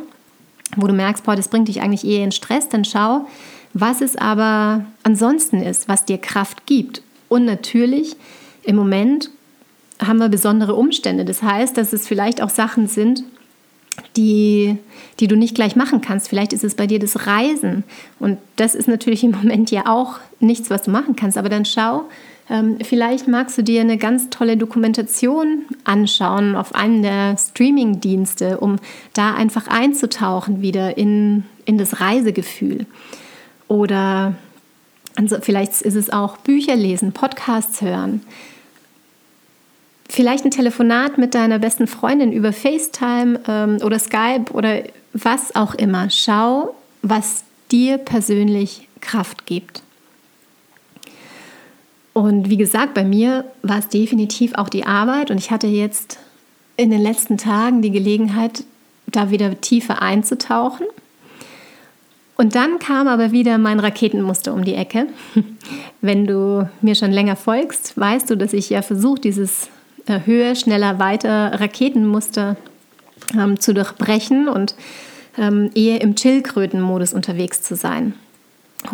wo 0.77 0.87
du 0.87 0.93
merkst, 0.93 1.25
boah, 1.25 1.35
das 1.35 1.49
bringt 1.49 1.67
dich 1.67 1.81
eigentlich 1.81 2.05
eher 2.05 2.23
in 2.23 2.31
Stress. 2.31 2.69
Dann 2.69 2.85
schau, 2.85 3.27
was 3.73 3.99
es 3.99 4.15
aber 4.15 4.85
ansonsten 5.03 5.61
ist, 5.61 5.89
was 5.89 6.05
dir 6.05 6.17
Kraft 6.17 6.65
gibt. 6.65 7.01
Und 7.27 7.43
natürlich 7.43 8.15
im 8.63 8.77
Moment 8.77 9.31
haben 9.99 10.17
wir 10.17 10.29
besondere 10.29 10.75
Umstände. 10.75 11.25
Das 11.25 11.41
heißt, 11.41 11.77
dass 11.77 11.93
es 11.93 12.07
vielleicht 12.07 12.41
auch 12.41 12.49
Sachen 12.49 12.87
sind, 12.87 13.23
die, 14.17 14.77
die 15.19 15.27
du 15.27 15.35
nicht 15.35 15.55
gleich 15.55 15.75
machen 15.75 16.01
kannst. 16.01 16.27
Vielleicht 16.29 16.53
ist 16.53 16.63
es 16.63 16.75
bei 16.75 16.87
dir 16.87 16.99
das 16.99 17.27
Reisen. 17.27 17.83
Und 18.19 18.37
das 18.55 18.75
ist 18.75 18.87
natürlich 18.87 19.23
im 19.23 19.31
Moment 19.31 19.71
ja 19.71 19.87
auch 19.87 20.19
nichts, 20.39 20.69
was 20.69 20.83
du 20.83 20.91
machen 20.91 21.15
kannst. 21.15 21.37
Aber 21.37 21.49
dann 21.49 21.65
schau, 21.65 22.03
ähm, 22.49 22.77
vielleicht 22.83 23.27
magst 23.27 23.57
du 23.57 23.63
dir 23.63 23.81
eine 23.81 23.97
ganz 23.97 24.29
tolle 24.29 24.57
Dokumentation 24.57 25.65
anschauen 25.83 26.55
auf 26.55 26.75
einem 26.75 27.01
der 27.01 27.37
Streaming-Dienste, 27.37 28.59
um 28.59 28.77
da 29.13 29.33
einfach 29.33 29.67
einzutauchen 29.67 30.61
wieder 30.61 30.97
in, 30.97 31.43
in 31.65 31.77
das 31.77 32.01
Reisegefühl. 32.01 32.85
Oder 33.67 34.35
also 35.15 35.37
vielleicht 35.41 35.81
ist 35.81 35.95
es 35.95 36.09
auch 36.09 36.37
Bücher 36.37 36.75
lesen, 36.75 37.13
Podcasts 37.13 37.81
hören. 37.81 38.21
Vielleicht 40.07 40.45
ein 40.45 40.51
Telefonat 40.51 41.17
mit 41.17 41.33
deiner 41.33 41.59
besten 41.59 41.87
Freundin 41.87 42.31
über 42.31 42.53
FaceTime 42.53 43.39
ähm, 43.47 43.77
oder 43.83 43.99
Skype 43.99 44.51
oder 44.53 44.83
was 45.13 45.55
auch 45.55 45.73
immer. 45.75 46.09
Schau, 46.09 46.75
was 47.01 47.43
dir 47.71 47.97
persönlich 47.97 48.87
Kraft 49.01 49.45
gibt. 49.45 49.81
Und 52.13 52.49
wie 52.49 52.57
gesagt, 52.57 52.93
bei 52.93 53.03
mir 53.03 53.45
war 53.61 53.79
es 53.79 53.89
definitiv 53.89 54.53
auch 54.55 54.69
die 54.69 54.85
Arbeit 54.85 55.31
und 55.31 55.37
ich 55.37 55.51
hatte 55.51 55.67
jetzt 55.67 56.17
in 56.77 56.89
den 56.89 57.01
letzten 57.01 57.37
Tagen 57.37 57.81
die 57.81 57.91
Gelegenheit, 57.91 58.63
da 59.07 59.31
wieder 59.31 59.59
tiefer 59.59 60.01
einzutauchen. 60.01 60.85
Und 62.37 62.55
dann 62.55 62.79
kam 62.79 63.07
aber 63.07 63.31
wieder 63.31 63.57
mein 63.57 63.79
Raketenmuster 63.79 64.53
um 64.53 64.63
die 64.63 64.75
Ecke. 64.75 65.07
Wenn 66.01 66.25
du 66.25 66.69
mir 66.81 66.95
schon 66.95 67.11
länger 67.11 67.35
folgst, 67.35 67.97
weißt 67.97 68.29
du, 68.29 68.35
dass 68.35 68.53
ich 68.53 68.69
ja 68.69 68.81
versuche, 68.81 69.21
dieses 69.21 69.69
höher, 70.07 70.55
schneller, 70.55 70.99
weiter 70.99 71.59
Raketenmuster 71.59 72.57
ähm, 73.33 73.59
zu 73.59 73.73
durchbrechen 73.73 74.47
und 74.47 74.75
ähm, 75.37 75.71
eher 75.75 76.01
im 76.01 76.15
Chillkröten-Modus 76.15 77.13
unterwegs 77.13 77.61
zu 77.61 77.75
sein. 77.75 78.13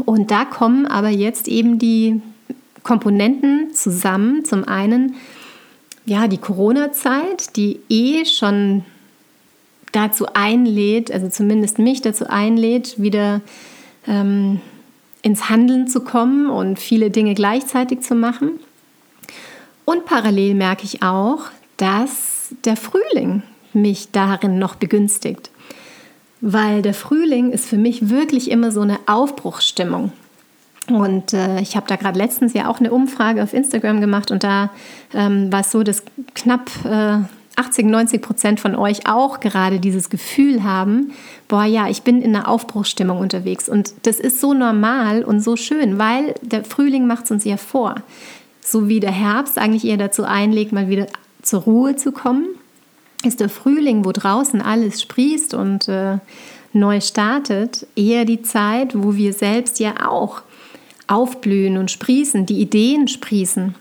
Und 0.06 0.32
da 0.32 0.46
kommen 0.46 0.86
aber 0.86 1.10
jetzt 1.10 1.48
eben 1.48 1.80
die 1.80 2.22
Komponenten 2.84 3.74
zusammen. 3.74 4.46
Zum 4.46 4.68
einen 4.68 5.16
ja 6.06 6.28
die 6.28 6.38
Corona-Zeit, 6.38 7.56
die 7.56 7.80
eh 7.90 8.26
schon 8.26 8.86
dazu 9.92 10.26
einlädt, 10.34 11.12
also 11.12 11.28
zumindest 11.30 11.78
mich 11.78 12.02
dazu 12.02 12.28
einlädt, 12.28 13.02
wieder 13.02 13.42
ähm, 14.08 14.62
ins 15.22 15.50
Handeln 15.50 15.88
zu 15.88 16.02
kommen 16.02 16.50
und 16.50 16.80
viele 16.80 17.12
Dinge 17.12 17.36
gleichzeitig 17.36 18.02
zu 18.02 18.16
machen. 18.16 18.60
Und 19.86 20.06
parallel 20.06 20.56
merke 20.56 20.84
ich 20.84 21.04
auch, 21.04 21.44
dass 21.78 22.54
der 22.66 22.78
Frühling 22.78 23.44
mich 23.74 24.12
darin 24.12 24.60
noch 24.60 24.76
begünstigt. 24.76 25.50
Weil 26.42 26.82
der 26.82 26.94
Frühling 26.94 27.52
ist 27.52 27.68
für 27.68 27.78
mich 27.78 28.10
wirklich 28.10 28.50
immer 28.50 28.72
so 28.72 28.82
eine 28.82 29.00
Aufbruchsstimmung. 29.06 30.12
Und 30.90 31.34
äh, 31.34 31.62
ich 31.62 31.76
habe 31.76 31.88
da 31.88 31.96
gerade 31.96 32.18
letztens 32.18 32.54
ja 32.54 32.68
auch 32.68 32.80
eine 32.80 32.92
Umfrage 32.92 33.44
auf 33.44 33.54
Instagram 33.54 34.02
gemacht 34.02 34.32
und 34.32 34.44
da 34.44 34.72
ähm, 35.14 35.52
war 35.52 35.62
es 35.62 35.72
so, 35.72 35.84
dass 35.84 36.04
knapp 36.34 36.70
äh, 36.84 37.20
80, 37.56 37.86
90 37.86 38.22
Prozent 38.22 38.60
von 38.60 38.76
euch 38.76 39.08
auch 39.08 39.40
gerade 39.40 39.80
dieses 39.80 40.10
Gefühl 40.10 40.64
haben, 40.64 41.12
boah 41.48 41.66
ja, 41.66 41.88
ich 41.88 42.02
bin 42.02 42.22
in 42.22 42.36
einer 42.36 42.48
Aufbruchsstimmung 42.48 43.20
unterwegs. 43.20 43.70
Und 43.70 43.94
das 44.04 44.20
ist 44.20 44.42
so 44.42 44.54
normal 44.54 45.24
und 45.24 45.42
so 45.42 45.56
schön, 45.56 46.00
weil 46.00 46.34
der 46.42 46.64
Frühling 46.64 47.06
macht 47.08 47.26
es 47.26 47.32
uns 47.32 47.44
ja 47.46 47.58
vor 47.58 47.96
so 48.62 48.88
wie 48.88 49.00
der 49.00 49.12
Herbst 49.12 49.58
eigentlich 49.58 49.86
eher 49.86 49.98
dazu 49.98 50.24
einlegt, 50.24 50.72
mal 50.72 50.90
wieder 50.90 51.08
zur 51.42 51.62
Ruhe 51.62 51.96
zu 51.96 52.12
kommen, 52.12 52.46
ist 53.24 53.40
der 53.40 53.50
Frühling, 53.50 54.06
wo 54.06 54.12
draußen 54.12 54.62
alles 54.62 55.02
sprießt 55.02 55.54
und 55.54 55.88
äh, 55.88 56.18
neu 56.74 57.02
startet, 57.02 57.86
eher 57.96 58.26
die 58.26 58.42
Zeit, 58.42 58.92
wo 58.96 59.16
wir 59.16 59.34
selbst 59.34 59.80
ja 59.80 60.08
auch 60.08 60.42
aufblühen 61.08 61.78
und 61.78 61.92
sprießen, 61.92 62.46
die 62.46 62.62
Ideen 62.62 63.08
sprießen 63.08 63.76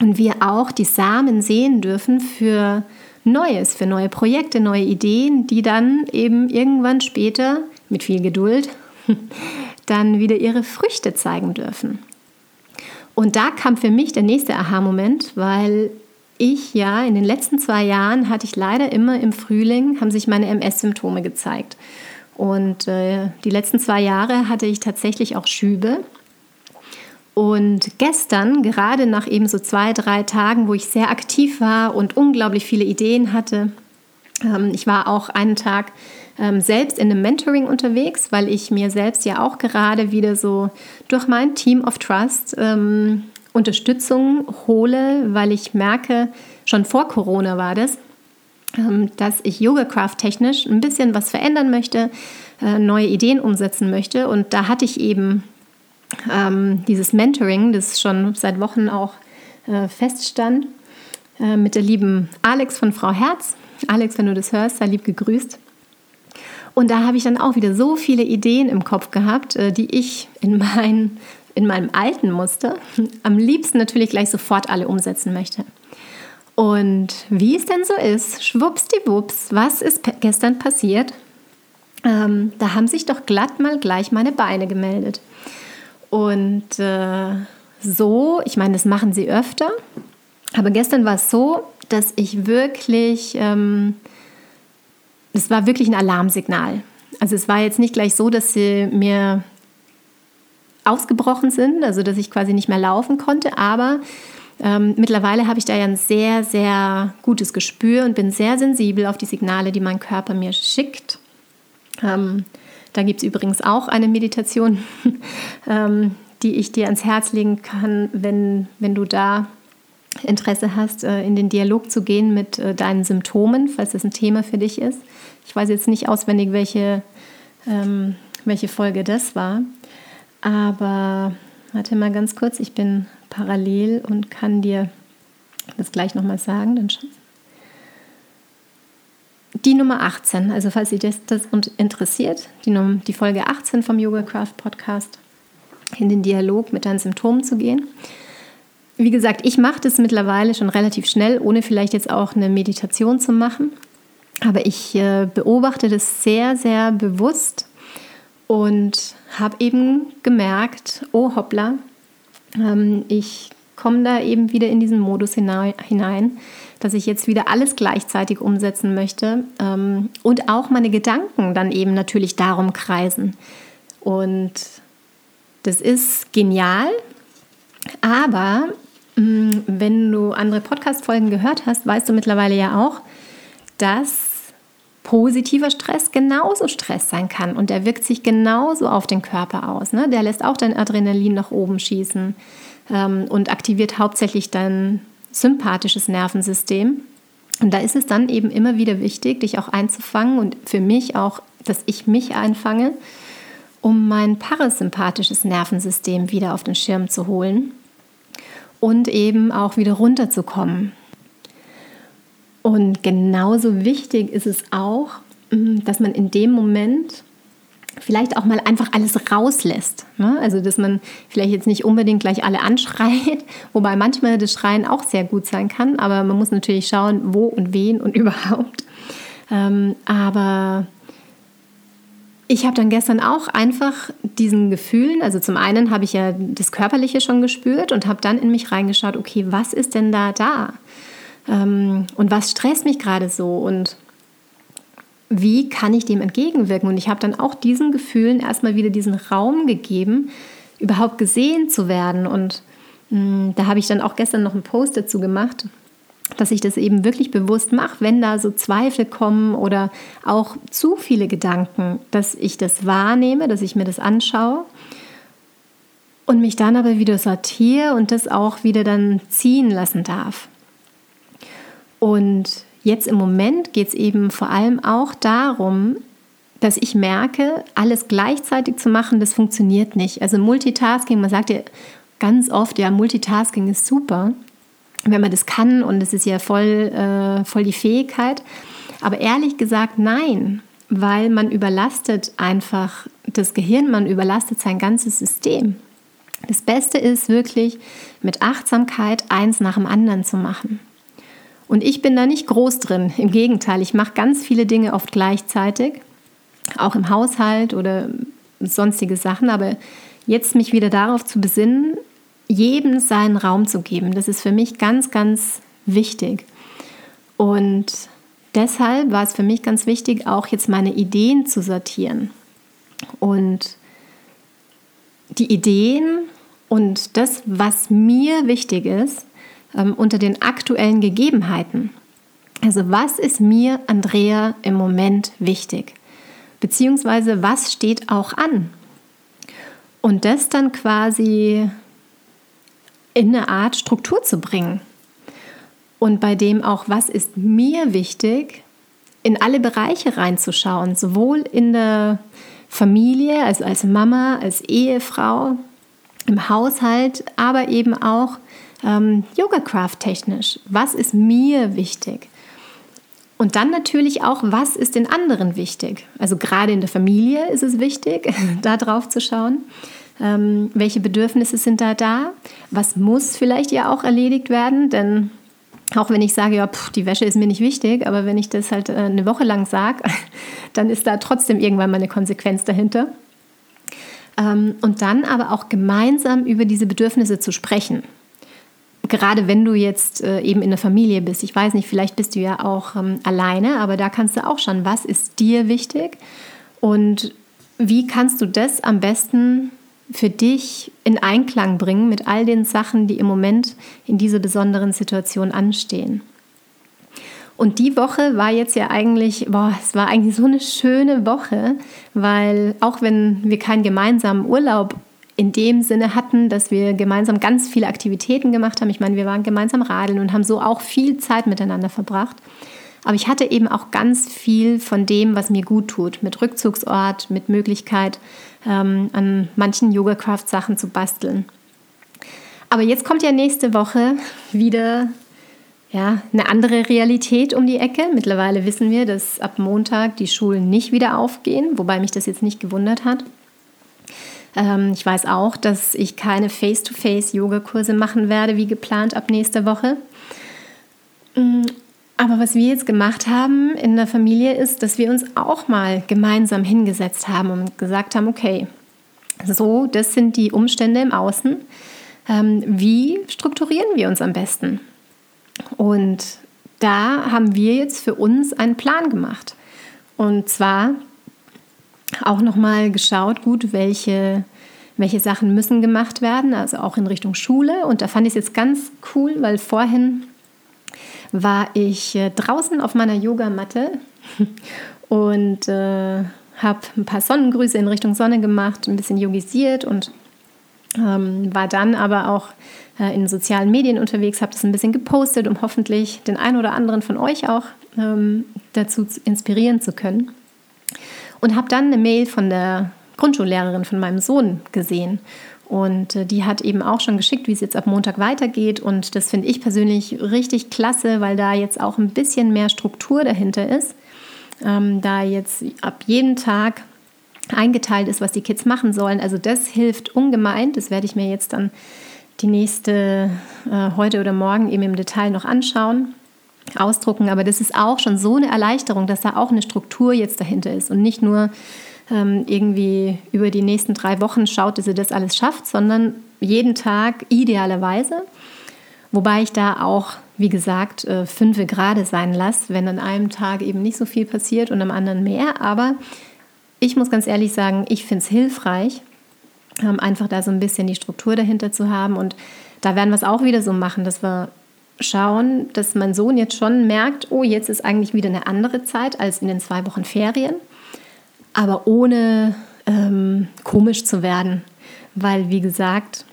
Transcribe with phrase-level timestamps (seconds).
[0.00, 2.82] und wir auch die Samen sehen dürfen für
[3.24, 8.68] Neues, für neue Projekte, neue Ideen, die dann eben irgendwann später mit viel Geduld
[9.86, 12.00] dann wieder ihre Früchte zeigen dürfen.
[13.14, 15.90] Und da kam für mich der nächste Aha-Moment, weil
[16.38, 20.26] ich ja in den letzten zwei Jahren hatte ich leider immer im Frühling, haben sich
[20.26, 21.76] meine MS-Symptome gezeigt.
[22.36, 26.00] Und äh, die letzten zwei Jahre hatte ich tatsächlich auch Schübe.
[27.34, 32.16] Und gestern, gerade nach eben so zwei, drei Tagen, wo ich sehr aktiv war und
[32.16, 33.72] unglaublich viele Ideen hatte,
[34.42, 35.92] ähm, ich war auch einen Tag
[36.38, 40.70] ähm, selbst in einem Mentoring unterwegs, weil ich mir selbst ja auch gerade wieder so
[41.08, 46.28] durch mein Team of Trust ähm, Unterstützung hole, weil ich merke,
[46.64, 47.98] schon vor Corona war das,
[48.78, 52.10] ähm, dass ich YogaCraft technisch ein bisschen was verändern möchte,
[52.62, 54.28] äh, neue Ideen umsetzen möchte.
[54.28, 55.44] Und da hatte ich eben
[56.32, 59.12] ähm, dieses Mentoring, das schon seit Wochen auch
[59.66, 60.66] äh, feststand,
[61.38, 63.56] äh, mit der lieben Alex von Frau Herz.
[63.88, 65.58] Alex, wenn du das hörst, sei lieb gegrüßt.
[66.74, 69.94] Und da habe ich dann auch wieder so viele Ideen im Kopf gehabt, äh, die
[69.94, 71.18] ich in, mein,
[71.54, 72.76] in meinem alten Muster
[73.22, 75.64] am liebsten natürlich gleich sofort alle umsetzen möchte.
[76.54, 81.12] Und wie es denn so ist, schwuppsdiwupps, was ist gestern passiert?
[82.04, 85.20] Ähm, da haben sich doch glatt mal gleich meine Beine gemeldet.
[86.10, 87.34] Und äh,
[87.80, 89.70] so, ich meine, das machen sie öfter,
[90.54, 93.96] aber gestern war es so, dass ich wirklich ähm,
[95.32, 96.82] es war wirklich ein Alarmsignal.
[97.20, 99.42] Also es war jetzt nicht gleich so, dass sie mir
[100.84, 104.00] ausgebrochen sind, also dass ich quasi nicht mehr laufen konnte, aber
[104.60, 109.06] ähm, mittlerweile habe ich da ja ein sehr, sehr gutes Gespür und bin sehr sensibel
[109.06, 111.18] auf die Signale, die mein Körper mir schickt.
[112.02, 112.44] Ähm,
[112.92, 114.78] da gibt es übrigens auch eine Meditation,
[115.66, 119.46] ähm, die ich dir ans Herz legen kann, wenn, wenn du da
[120.22, 124.10] Interesse hast, äh, in den Dialog zu gehen mit äh, deinen Symptomen, falls das ein
[124.10, 124.98] Thema für dich ist.
[125.46, 127.02] Ich weiß jetzt nicht auswendig, welche,
[127.66, 129.62] ähm, welche Folge das war,
[130.40, 131.32] aber
[131.72, 134.90] warte mal ganz kurz, ich bin parallel und kann dir
[135.76, 136.76] das gleich nochmal sagen.
[136.76, 136.88] Dann
[139.64, 141.42] die Nummer 18, also falls Sie das, das
[141.76, 145.18] interessiert, die, die Folge 18 vom Yoga Craft Podcast,
[145.98, 147.86] in den Dialog mit deinen Symptomen zu gehen.
[148.96, 153.20] Wie gesagt, ich mache das mittlerweile schon relativ schnell, ohne vielleicht jetzt auch eine Meditation
[153.20, 153.72] zu machen.
[154.44, 157.66] Aber ich äh, beobachte das sehr, sehr bewusst
[158.48, 161.74] und habe eben gemerkt, oh hoppla,
[162.56, 166.38] ähm, ich komme da eben wieder in diesen Modus hinein,
[166.80, 171.94] dass ich jetzt wieder alles gleichzeitig umsetzen möchte ähm, und auch meine Gedanken dann eben
[171.94, 173.36] natürlich darum kreisen.
[174.00, 174.52] Und
[175.62, 176.90] das ist genial,
[178.00, 178.68] aber
[179.16, 183.00] mm, wenn du andere Podcast-Folgen gehört hast, weißt du mittlerweile ja auch,
[183.78, 184.31] dass
[185.02, 189.92] positiver Stress genauso Stress sein kann und der wirkt sich genauso auf den Körper aus.
[189.92, 190.08] Ne?
[190.08, 192.34] Der lässt auch dein Adrenalin nach oben schießen
[192.90, 195.00] ähm, und aktiviert hauptsächlich dein
[195.32, 197.00] sympathisches Nervensystem.
[197.60, 201.16] Und da ist es dann eben immer wieder wichtig, dich auch einzufangen und für mich
[201.16, 202.92] auch, dass ich mich einfange,
[203.80, 207.72] um mein parasympathisches Nervensystem wieder auf den Schirm zu holen
[208.80, 210.92] und eben auch wieder runterzukommen.
[212.62, 215.10] Und genauso wichtig ist es auch,
[215.50, 217.24] mm, dass man in dem Moment
[218.00, 220.06] vielleicht auch mal einfach alles rauslässt.
[220.16, 220.38] Ne?
[220.40, 225.02] Also, dass man vielleicht jetzt nicht unbedingt gleich alle anschreit, wobei manchmal das Schreien auch
[225.02, 228.84] sehr gut sein kann, aber man muss natürlich schauen, wo und wen und überhaupt.
[229.50, 230.86] Ähm, aber
[232.48, 236.72] ich habe dann gestern auch einfach diesen Gefühlen, also zum einen habe ich ja das
[236.72, 240.74] Körperliche schon gespürt und habe dann in mich reingeschaut, okay, was ist denn da da?
[241.48, 243.58] Ähm, und was stresst mich gerade so?
[243.58, 243.96] Und
[245.28, 246.88] wie kann ich dem entgegenwirken?
[246.88, 250.30] Und ich habe dann auch diesen Gefühlen erstmal wieder diesen Raum gegeben,
[250.78, 252.26] überhaupt gesehen zu werden.
[252.26, 252.62] Und
[253.10, 255.66] mh, mm, da habe ich dann auch gestern noch einen Post dazu gemacht,
[256.36, 259.90] dass ich das eben wirklich bewusst mache, wenn da so Zweifel kommen oder
[260.24, 264.64] auch zu viele Gedanken, dass ich das wahrnehme, dass ich mir das anschaue
[266.24, 270.48] und mich dann aber wieder sortiere und das auch wieder dann ziehen lassen darf.
[272.02, 275.96] Und Jetzt im Moment geht es eben vor allem auch darum,
[276.60, 280.22] dass ich merke, alles gleichzeitig zu machen, das funktioniert nicht.
[280.22, 281.60] Also Multitasking, man sagt ja
[282.18, 284.32] ganz oft, ja, Multitasking ist super,
[285.04, 288.42] wenn man das kann und es ist ja voll, äh, voll die Fähigkeit.
[289.00, 295.76] Aber ehrlich gesagt, nein, weil man überlastet einfach das Gehirn, man überlastet sein ganzes System.
[296.48, 297.78] Das Beste ist wirklich
[298.20, 300.80] mit Achtsamkeit eins nach dem anderen zu machen.
[301.72, 303.14] Und ich bin da nicht groß drin.
[303.16, 306.02] Im Gegenteil, ich mache ganz viele Dinge oft gleichzeitig,
[306.76, 308.10] auch im Haushalt oder
[308.60, 309.48] sonstige Sachen.
[309.48, 309.78] Aber
[310.26, 311.94] jetzt mich wieder darauf zu besinnen,
[312.46, 316.44] jedem seinen Raum zu geben, das ist für mich ganz, ganz wichtig.
[317.38, 318.10] Und
[318.54, 322.32] deshalb war es für mich ganz wichtig, auch jetzt meine Ideen zu sortieren.
[323.18, 323.78] Und
[325.38, 326.18] die Ideen
[326.68, 329.24] und das, was mir wichtig ist,
[329.76, 331.90] ähm, unter den aktuellen Gegebenheiten.
[332.62, 335.94] Also was ist mir, Andrea, im Moment wichtig?
[336.60, 338.70] Beziehungsweise was steht auch an?
[340.00, 341.68] Und das dann quasi
[343.14, 344.80] in eine Art Struktur zu bringen.
[345.98, 348.62] Und bei dem auch, was ist mir wichtig,
[349.22, 352.18] in alle Bereiche reinzuschauen, sowohl in der
[352.68, 355.56] Familie, also als Mama, als Ehefrau,
[356.26, 358.38] im Haushalt, aber eben auch
[358.84, 360.58] ähm, Yoga-Craft technisch.
[360.66, 362.28] Was ist mir wichtig?
[363.38, 366.06] Und dann natürlich auch, was ist den anderen wichtig?
[366.18, 369.64] Also gerade in der Familie ist es wichtig, da drauf zu schauen.
[370.20, 372.32] Ähm, welche Bedürfnisse sind da da?
[372.70, 374.90] Was muss vielleicht ja auch erledigt werden?
[374.90, 375.30] Denn
[375.96, 378.48] auch wenn ich sage, ja, pff, die Wäsche ist mir nicht wichtig, aber wenn ich
[378.48, 380.04] das halt äh, eine Woche lang sage,
[380.72, 383.08] dann ist da trotzdem irgendwann mal eine Konsequenz dahinter.
[384.38, 388.04] Ähm, und dann aber auch gemeinsam über diese Bedürfnisse zu sprechen
[389.08, 392.34] gerade wenn du jetzt äh, eben in der Familie bist, ich weiß nicht, vielleicht bist
[392.34, 396.18] du ja auch ähm, alleine, aber da kannst du auch schauen, was ist dir wichtig
[396.80, 397.34] und
[397.78, 399.70] wie kannst du das am besten
[400.10, 404.92] für dich in Einklang bringen mit all den Sachen, die im Moment in dieser besonderen
[404.92, 406.20] Situation anstehen.
[407.56, 411.76] Und die Woche war jetzt ja eigentlich, boah, es war eigentlich so eine schöne Woche,
[412.14, 414.96] weil auch wenn wir keinen gemeinsamen Urlaub
[415.36, 418.90] in dem Sinne hatten, dass wir gemeinsam ganz viele Aktivitäten gemacht haben.
[418.90, 422.36] Ich meine, wir waren gemeinsam radeln und haben so auch viel Zeit miteinander verbracht.
[423.04, 427.30] Aber ich hatte eben auch ganz viel von dem, was mir gut tut, mit Rückzugsort,
[427.30, 428.18] mit Möglichkeit,
[428.66, 431.46] ähm, an manchen Yoga-Craft-Sachen zu basteln.
[432.68, 434.14] Aber jetzt kommt ja nächste Woche
[434.52, 435.08] wieder
[435.90, 438.08] ja, eine andere Realität um die Ecke.
[438.14, 442.42] Mittlerweile wissen wir, dass ab Montag die Schulen nicht wieder aufgehen, wobei mich das jetzt
[442.42, 443.24] nicht gewundert hat.
[444.54, 449.96] Ähm, ich weiß auch, dass ich keine Face-to-Face-Yoga-Kurse machen werde, wie geplant ab nächster Woche.
[451.34, 451.62] Mm,
[452.16, 456.02] aber was wir jetzt gemacht haben in der Familie ist, dass wir uns auch mal
[456.06, 458.66] gemeinsam hingesetzt haben und gesagt haben, okay,
[459.46, 461.56] so, das sind die Umstände im Außen.
[462.28, 464.80] Ähm, wie strukturieren wir uns am besten?
[465.76, 466.38] Und
[466.78, 469.56] da haben wir jetzt für uns einen Plan gemacht.
[470.16, 470.94] Und zwar
[472.24, 474.44] auch nochmal geschaut, gut, welche,
[474.96, 477.86] welche Sachen müssen gemacht werden, also auch in Richtung Schule.
[477.86, 480.24] Und da fand ich es jetzt ganz cool, weil vorhin
[481.32, 483.92] war ich äh, draußen auf meiner Yogamatte
[485.08, 486.24] und äh,
[486.58, 490.12] habe ein paar Sonnengrüße in Richtung Sonne gemacht, ein bisschen yogisiert und
[490.96, 492.48] ähm, war dann aber auch
[493.00, 496.72] äh, in sozialen Medien unterwegs, habe das ein bisschen gepostet, um hoffentlich den einen oder
[496.72, 497.64] anderen von euch auch
[497.96, 498.44] ähm,
[498.74, 500.30] dazu inspirieren zu können
[501.42, 505.18] und habe dann eine Mail von der Grundschullehrerin von meinem Sohn gesehen.
[505.66, 508.80] Und äh, die hat eben auch schon geschickt, wie es jetzt ab Montag weitergeht.
[508.80, 513.24] Und das finde ich persönlich richtig klasse, weil da jetzt auch ein bisschen mehr Struktur
[513.24, 513.94] dahinter ist.
[514.64, 516.82] Ähm, da jetzt ab jedem Tag
[517.54, 519.20] eingeteilt ist, was die Kids machen sollen.
[519.20, 520.72] Also das hilft ungemein.
[520.72, 521.70] Das werde ich mir jetzt dann
[522.40, 523.30] die nächste
[523.70, 526.14] äh, heute oder morgen eben im Detail noch anschauen
[526.80, 527.28] ausdrucken.
[527.28, 530.72] Aber das ist auch schon so eine Erleichterung, dass da auch eine Struktur jetzt dahinter
[530.72, 531.50] ist und nicht nur
[532.10, 536.74] ähm, irgendwie über die nächsten drei Wochen schaut, dass ihr das alles schafft, sondern jeden
[536.74, 538.22] Tag idealerweise.
[539.12, 543.62] Wobei ich da auch, wie gesagt, äh, fünfe gerade sein lasse, wenn an einem Tag
[543.62, 545.60] eben nicht so viel passiert und am anderen mehr.
[545.60, 545.94] Aber
[546.80, 549.02] ich muss ganz ehrlich sagen, ich finde es hilfreich,
[549.80, 552.16] ähm, einfach da so ein bisschen die Struktur dahinter zu haben.
[552.16, 552.34] Und
[552.80, 554.48] da werden wir es auch wieder so machen, dass wir
[555.02, 559.20] schauen, dass mein Sohn jetzt schon merkt, oh, jetzt ist eigentlich wieder eine andere Zeit
[559.20, 560.54] als in den zwei Wochen Ferien,
[561.52, 562.54] aber ohne
[562.86, 564.62] ähm, komisch zu werden,
[565.14, 566.24] weil wie gesagt,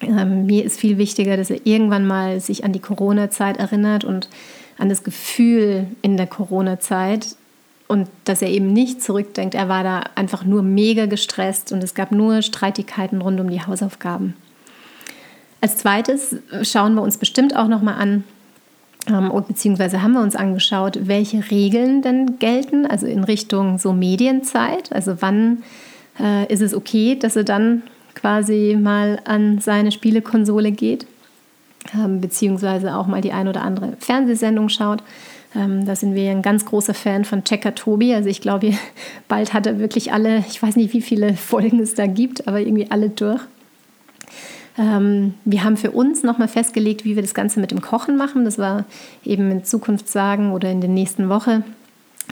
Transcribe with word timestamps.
ähm, 0.00 0.46
mir 0.46 0.64
ist 0.64 0.78
viel 0.78 0.98
wichtiger, 0.98 1.36
dass 1.36 1.50
er 1.50 1.66
irgendwann 1.66 2.06
mal 2.06 2.40
sich 2.40 2.64
an 2.64 2.72
die 2.72 2.80
Corona-Zeit 2.80 3.56
erinnert 3.56 4.04
und 4.04 4.28
an 4.78 4.88
das 4.88 5.02
Gefühl 5.02 5.88
in 6.02 6.16
der 6.16 6.26
Corona-Zeit 6.26 7.36
und 7.88 8.08
dass 8.24 8.42
er 8.42 8.48
eben 8.48 8.72
nicht 8.72 9.02
zurückdenkt, 9.02 9.54
er 9.54 9.68
war 9.68 9.82
da 9.82 10.04
einfach 10.14 10.44
nur 10.44 10.62
mega 10.62 11.06
gestresst 11.06 11.72
und 11.72 11.82
es 11.82 11.94
gab 11.94 12.12
nur 12.12 12.42
Streitigkeiten 12.42 13.20
rund 13.20 13.40
um 13.40 13.50
die 13.50 13.62
Hausaufgaben. 13.62 14.34
Als 15.60 15.78
zweites 15.78 16.36
schauen 16.62 16.94
wir 16.94 17.02
uns 17.02 17.16
bestimmt 17.16 17.56
auch 17.56 17.68
nochmal 17.68 17.94
an, 17.94 18.24
ähm, 19.08 19.30
beziehungsweise 19.46 20.02
haben 20.02 20.12
wir 20.12 20.20
uns 20.20 20.36
angeschaut, 20.36 21.00
welche 21.02 21.50
Regeln 21.50 22.02
denn 22.02 22.38
gelten, 22.38 22.86
also 22.86 23.06
in 23.06 23.24
Richtung 23.24 23.78
so 23.78 23.92
Medienzeit. 23.92 24.92
Also 24.92 25.16
wann 25.20 25.62
äh, 26.20 26.52
ist 26.52 26.62
es 26.62 26.74
okay, 26.74 27.16
dass 27.16 27.36
er 27.36 27.44
dann 27.44 27.82
quasi 28.14 28.76
mal 28.80 29.20
an 29.24 29.58
seine 29.58 29.92
Spielekonsole 29.92 30.72
geht, 30.72 31.06
ähm, 31.94 32.20
beziehungsweise 32.20 32.96
auch 32.96 33.06
mal 33.06 33.20
die 33.20 33.32
ein 33.32 33.48
oder 33.48 33.62
andere 33.62 33.94
Fernsehsendung 33.98 34.68
schaut. 34.68 35.02
Ähm, 35.56 35.86
da 35.86 35.96
sind 35.96 36.14
wir 36.14 36.30
ein 36.30 36.42
ganz 36.42 36.66
großer 36.66 36.94
Fan 36.94 37.24
von 37.24 37.44
Checker 37.44 37.74
Tobi. 37.74 38.14
Also 38.14 38.28
ich 38.28 38.40
glaube, 38.40 38.74
bald 39.28 39.54
hat 39.54 39.66
er 39.66 39.78
wirklich 39.78 40.12
alle, 40.12 40.44
ich 40.48 40.62
weiß 40.62 40.76
nicht, 40.76 40.92
wie 40.92 41.00
viele 41.00 41.34
Folgen 41.34 41.80
es 41.80 41.94
da 41.94 42.06
gibt, 42.06 42.46
aber 42.46 42.60
irgendwie 42.60 42.90
alle 42.90 43.08
durch. 43.10 43.40
Ähm, 44.78 45.34
wir 45.44 45.64
haben 45.64 45.76
für 45.76 45.90
uns 45.90 46.22
nochmal 46.22 46.48
festgelegt, 46.48 47.04
wie 47.04 47.16
wir 47.16 47.22
das 47.22 47.34
Ganze 47.34 47.60
mit 47.60 47.70
dem 47.70 47.82
Kochen 47.82 48.16
machen. 48.16 48.44
Das 48.44 48.58
war 48.58 48.84
eben 49.24 49.50
in 49.50 49.64
Zukunft 49.64 50.08
sagen 50.08 50.52
oder 50.52 50.70
in 50.70 50.80
der 50.80 50.90
nächsten 50.90 51.28
Woche, 51.28 51.62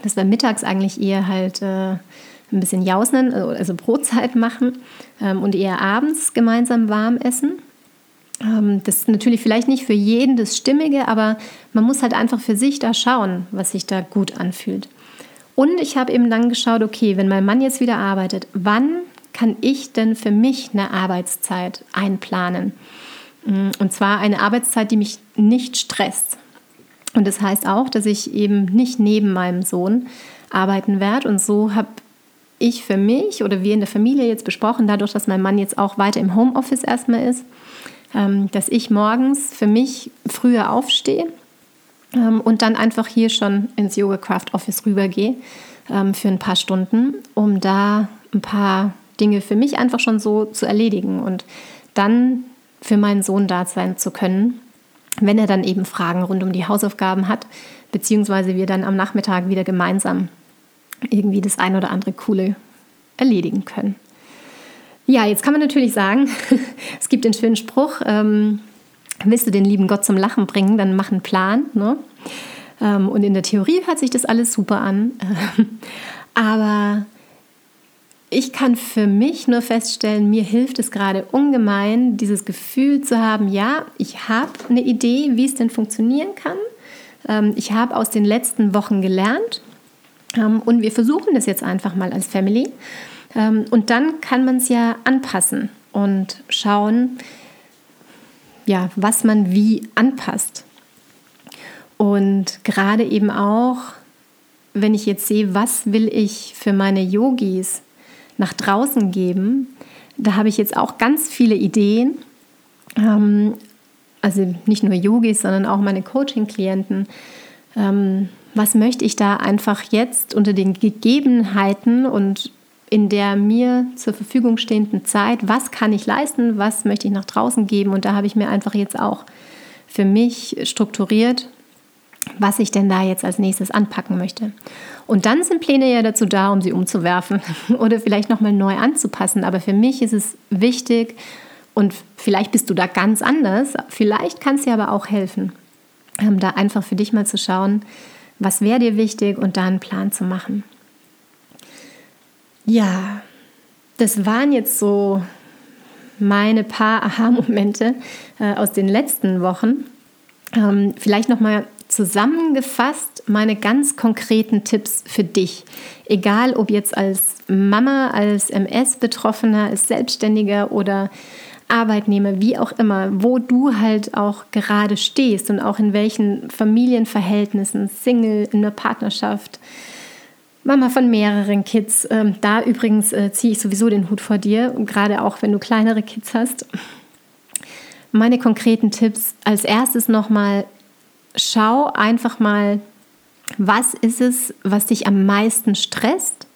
dass 0.03 0.17
wir 0.17 0.25
mittags 0.25 0.63
eigentlich 0.63 1.01
eher 1.01 1.27
halt 1.27 1.61
äh, 1.61 1.97
ein 2.53 2.61
bisschen 2.61 2.83
Jausnen, 2.83 3.35
also, 3.35 3.49
also 3.49 3.75
Brotzeit 3.75 4.37
machen 4.37 4.79
ähm, 5.21 5.43
und 5.43 5.55
eher 5.55 5.81
abends 5.81 6.33
gemeinsam 6.33 6.89
warm 6.89 7.17
essen. 7.17 7.59
Ähm, 8.41 8.83
das 8.85 8.97
ist 8.97 9.09
natürlich 9.09 9.41
vielleicht 9.41 9.67
nicht 9.67 9.85
für 9.85 9.93
jeden 9.93 10.37
das 10.37 10.57
Stimmige, 10.57 11.09
aber 11.09 11.39
man 11.73 11.85
muss 11.85 12.03
halt 12.03 12.15
einfach 12.15 12.41
für 12.41 12.57
sich 12.57 12.79
da 12.79 12.95
schauen, 12.95 13.47
was 13.51 13.73
sich 13.73 13.87
da 13.87 14.01
gut 14.01 14.39
anfühlt. 14.39 14.89
Und 15.57 15.81
ich 15.81 15.97
habe 15.97 16.13
eben 16.13 16.31
dann 16.31 16.49
geschaut, 16.49 16.83
okay, 16.83 17.17
wenn 17.17 17.29
mein 17.29 17.45
Mann 17.45 17.63
jetzt 17.63 17.81
wieder 17.81 17.97
arbeitet, 17.97 18.47
wann 18.53 18.99
kann 19.37 19.57
ich 19.61 19.93
denn 19.93 20.17
für 20.17 20.31
mich 20.31 20.71
eine 20.73 20.91
Arbeitszeit 20.93 21.85
einplanen? 21.93 22.73
Mm, 23.45 23.71
und 23.79 23.93
zwar 23.93 24.19
eine 24.19 24.41
Arbeitszeit, 24.41 24.91
die 24.91 24.97
mich 24.97 25.19
nicht 25.37 25.77
stresst. 25.77 26.39
Und 27.13 27.27
das 27.27 27.43
heißt 27.43 27.67
auch, 27.69 27.91
dass 27.91 28.07
ich 28.07 28.33
eben 28.33 28.65
nicht 28.65 28.99
neben 28.99 29.35
meinem 29.35 29.63
Sohn 29.63 30.07
arbeiten 30.51 31.01
werde. 31.01 31.29
Und 31.29 31.41
so 31.41 31.75
habe 31.75 31.89
ich 32.59 32.85
für 32.85 32.97
mich 32.97 33.45
oder 33.45 33.63
wir 33.63 33.75
in 33.75 33.81
der 33.81 33.87
Familie 33.87 34.27
jetzt 34.27 34.47
besprochen, 34.47 34.87
dadurch, 34.87 35.13
dass 35.13 35.27
mein 35.27 35.43
Mann 35.43 35.59
jetzt 35.59 35.77
auch 35.77 35.99
weiter 35.99 36.21
im 36.21 36.35
Homeoffice 36.35 36.83
erstmal 36.83 37.29
ist, 37.29 37.45
ähm, 38.15 38.51
dass 38.53 38.71
ich 38.71 38.91
morgens 38.91 39.53
für 39.53 39.67
mich 39.67 40.11
früher 40.27 40.73
aufstehe 40.73 41.27
ähm, 42.15 42.41
und 42.41 42.63
dann 42.63 42.75
einfach 42.75 43.07
hier 43.07 43.29
schon 43.29 43.69
ins 43.77 43.97
Yoga 43.97 44.17
Craft 44.17 44.47
Office 44.53 44.87
rübergehe 44.87 45.35
ähm, 45.91 46.15
für 46.15 46.29
ein 46.29 46.39
paar 46.39 46.57
Stunden, 46.57 47.17
um 47.35 47.61
da 47.61 48.09
ein 48.33 48.41
paar 48.41 48.95
Dinge 49.21 49.41
für 49.41 49.57
mich 49.57 49.79
einfach 49.79 50.01
schon 50.01 50.19
so 50.19 50.45
zu 50.45 50.67
erledigen 50.67 51.21
und 51.21 51.45
dann 51.95 52.45
für 52.83 52.97
meinen 52.97 53.23
Sohn 53.23 53.49
da 53.49 53.65
sein 53.65 53.97
zu 53.97 54.11
können, 54.11 54.61
wenn 55.21 55.39
er 55.39 55.47
dann 55.47 55.65
eben 55.65 55.85
Fragen 55.85 56.23
rund 56.23 56.43
um 56.43 56.53
die 56.53 56.67
Hausaufgaben 56.67 57.29
hat, 57.29 57.47
beziehungsweise 57.93 58.55
wir 58.57 58.67
dann 58.67 58.85
am 58.85 58.97
Nachmittag 58.97 59.49
wieder 59.49 59.65
gemeinsam 59.65 60.29
irgendwie 61.11 61.41
das 61.41 61.59
ein 61.59 61.77
oder 61.77 61.91
andere 61.91 62.13
Coole 62.13 62.57
erledigen 63.17 63.65
können. 63.65 63.97
Ja, 65.07 65.25
jetzt 65.25 65.43
kann 65.43 65.53
man 65.53 65.61
natürlich 65.61 65.93
sagen, 65.93 66.29
es 67.01 67.09
gibt 67.09 67.25
den 67.25 67.33
schönen 67.33 67.57
Spruch, 67.57 68.01
ähm, 68.05 68.61
willst 69.25 69.47
du 69.47 69.51
den 69.51 69.65
lieben 69.65 69.89
Gott 69.89 70.05
zum 70.05 70.17
Lachen 70.17 70.47
bringen, 70.47 70.77
dann 70.77 70.97
mach 70.97 71.13
einen 71.13 71.21
Plan. 71.23 71.67
Ne? 71.75 71.97
Ähm, 72.81 73.09
und 73.09 73.23
in 73.23 73.33
der 73.33 73.43
Theorie 73.43 73.83
hört 73.87 73.99
sich 73.99 74.11
das 74.11 74.25
alles 74.25 74.53
super 74.53 74.81
an. 74.81 75.13
Aber 76.35 77.07
ich 78.29 78.53
kann 78.53 78.75
für 78.77 79.07
mich 79.07 79.47
nur 79.47 79.63
feststellen, 79.63 80.29
mir 80.29 80.43
hilft 80.43 80.79
es 80.79 80.91
gerade 80.91 81.27
ungemein, 81.31 82.17
dieses 82.17 82.45
Gefühl 82.45 83.03
zu 83.03 83.21
haben, 83.21 83.49
ja, 83.49 83.87
ich 83.99 84.29
habe 84.29 84.51
eine 84.69 84.81
Idee, 84.81 85.33
wie 85.35 85.47
es 85.47 85.55
denn 85.55 85.71
funktionieren 85.71 86.35
kann. 86.35 86.57
Ähm, 87.29 87.53
ich 87.57 87.73
habe 87.73 87.95
aus 87.97 88.11
den 88.11 88.25
letzten 88.25 88.75
Wochen 88.75 89.01
gelernt 89.01 89.63
ähm, 90.37 90.61
und 90.65 90.83
wir 90.83 90.91
versuchen 90.91 91.35
das 91.35 91.47
jetzt 91.47 91.63
einfach 91.63 91.95
mal 91.95 92.13
als 92.13 92.27
Family. 92.27 92.73
Ähm, 93.35 93.65
und 93.71 93.91
dann 93.91 94.21
kann 94.21 94.45
man 94.45 94.57
es 94.57 94.69
ja 94.69 94.97
anpassen. 95.05 95.71
und 95.93 96.43
schauen, 96.51 97.19
ja, 98.67 98.91
was 98.97 99.25
man 99.25 99.53
wie 99.53 99.89
anpasst. 99.95 100.65
Und 101.97 102.63
gerade 102.65 103.05
eben 103.05 103.31
auch, 103.31 103.79
wenn 104.75 104.93
ich 104.93 105.07
jetzt 105.07 105.27
sehe, 105.27 105.55
was 105.55 105.91
will 105.91 106.09
ich 106.13 106.53
für 106.55 106.75
meine 106.75 107.03
Yogis 107.03 107.81
nach 108.39 108.53
draußen 108.53 109.11
geben, 109.11 109.69
da 110.17 110.35
habe 110.37 110.49
ich 110.49 110.57
jetzt 110.57 110.77
auch 110.77 110.99
ganz 110.99 111.29
viele 111.29 111.55
Ideen. 111.55 112.19
Ähm, 112.97 113.55
also 114.23 114.55
nicht 114.67 114.83
nur 114.83 114.95
Yogis, 114.95 115.43
sondern 115.43 115.67
auch 115.67 115.79
meine 115.79 116.03
Coaching-Klienten. 116.03 117.07
Ähm, 117.77 118.29
was 118.55 118.75
möchte 118.75 119.05
ich 119.05 119.17
da 119.17 119.37
einfach 119.37 119.83
jetzt 119.91 120.35
unter 120.35 120.53
den 120.53 120.73
Gegebenheiten 120.75 122.07
und 122.07 122.51
in 122.89 123.09
der 123.09 123.37
mir 123.37 123.87
zur 123.97 124.15
Verfügung 124.15 124.57
stehenden 124.59 125.05
Zeit, 125.05 125.47
was 125.49 125.71
kann 125.71 125.93
ich 125.93 126.07
leisten, 126.07 126.57
was 126.57 126.85
möchte 126.85 127.07
ich 127.09 127.13
nach 127.13 127.25
draußen 127.25 127.67
geben. 127.67 127.93
Und 127.93 128.05
da 128.05 128.15
habe 128.15 128.27
ich 128.27 128.37
mir 128.37 128.49
einfach 128.49 128.75
jetzt 128.75 128.99
auch 128.99 129.25
für 129.87 130.05
mich 130.05 130.57
strukturiert, 130.65 131.49
was 132.39 132.59
ich 132.59 132.71
denn 132.71 132.89
da 132.89 133.03
jetzt 133.03 133.25
als 133.25 133.39
nächstes 133.39 133.71
anpacken 133.71 134.19
möchte. 134.19 134.53
Und 135.07 135.27
dann 135.27 135.43
sind 135.43 135.61
Pläne 135.61 135.93
ja 135.93 136.03
dazu 136.03 136.27
da, 136.27 136.51
um 136.51 136.61
sie 136.61 136.73
umzuwerfen 136.73 137.41
oder 137.79 138.01
vielleicht 138.01 138.29
nochmal 138.29 138.53
neu 138.53 138.77
anzupassen. 138.77 139.45
Aber 139.45 139.61
für 139.61 139.73
mich 139.73 140.03
ist 140.03 140.13
es 140.13 140.37
wichtig 140.51 141.17
und 141.75 141.95
vielleicht 142.17 142.53
bist 142.53 142.69
du 142.71 142.75
da 142.75 142.87
ganz 142.87 143.23
anders. 143.23 143.75
Vielleicht 143.89 144.41
kann 144.41 144.57
es 144.57 144.65
dir 144.65 144.75
aber 144.75 144.93
auch 144.93 145.07
helfen, 145.07 145.53
ähm, 146.19 146.41
da 146.41 146.51
einfach 146.51 146.83
für 146.83 146.97
dich 146.97 147.13
mal 147.13 147.27
zu 147.27 147.39
schauen, 147.39 147.83
was 148.39 148.61
wäre 148.61 148.79
dir 148.79 148.97
wichtig 148.97 149.39
und 149.39 149.57
da 149.57 149.65
einen 149.65 149.81
Plan 149.81 150.13
zu 150.13 150.25
machen. 150.25 150.65
Ja, 152.65 153.23
das 153.99 154.27
waren 154.27 154.53
jetzt 154.53 154.79
so 154.79 155.23
meine 156.19 156.65
paar 156.65 157.03
Aha-Momente 157.03 157.95
äh, 158.39 158.55
aus 158.55 158.73
den 158.73 158.89
letzten 158.89 159.41
Wochen. 159.41 159.85
Ähm, 160.55 160.95
vielleicht 160.99 161.29
nochmal 161.29 161.67
zusammengefasst 161.97 163.25
meine 163.27 163.57
ganz 163.57 163.97
konkreten 163.97 164.65
Tipps 164.65 165.03
für 165.07 165.25
dich. 165.25 165.65
Egal 166.05 166.53
ob 166.53 166.71
jetzt 166.71 166.97
als 166.97 167.37
Mama, 167.49 168.11
als 168.11 168.51
MS-Betroffener, 168.51 169.65
als 169.71 169.89
Selbstständiger 169.89 170.73
oder 170.73 171.11
Arbeitnehmer, 171.69 172.41
wie 172.41 172.59
auch 172.59 172.73
immer, 172.73 173.09
wo 173.23 173.39
du 173.39 173.77
halt 173.79 174.15
auch 174.15 174.45
gerade 174.53 174.97
stehst 174.97 175.49
und 175.51 175.59
auch 175.59 175.79
in 175.79 175.95
welchen 175.95 176.51
Familienverhältnissen, 176.51 177.89
Single, 177.89 178.49
in 178.53 178.63
der 178.63 178.71
Partnerschaft, 178.71 179.59
Mama 180.63 180.91
von 180.91 181.09
mehreren 181.09 181.65
Kids. 181.65 182.07
Ähm, 182.11 182.35
da 182.41 182.63
übrigens 182.63 183.13
äh, 183.13 183.33
ziehe 183.33 183.53
ich 183.53 183.59
sowieso 183.61 183.89
den 183.89 184.11
Hut 184.11 184.21
vor 184.21 184.37
dir, 184.37 184.75
gerade 184.85 185.23
auch 185.23 185.41
wenn 185.41 185.53
du 185.53 185.59
kleinere 185.59 186.03
Kids 186.03 186.35
hast. 186.35 186.67
Meine 188.13 188.39
konkreten 188.39 188.91
Tipps. 188.91 189.35
Als 189.45 189.65
erstes 189.65 190.09
nochmal, 190.09 190.67
schau 191.37 191.87
einfach 191.93 192.39
mal, 192.39 192.81
was 193.59 193.95
ist 193.95 194.21
es, 194.21 194.55
was 194.63 194.87
dich 194.87 195.07
am 195.07 195.27
meisten 195.27 195.75
stresst? 195.75 196.47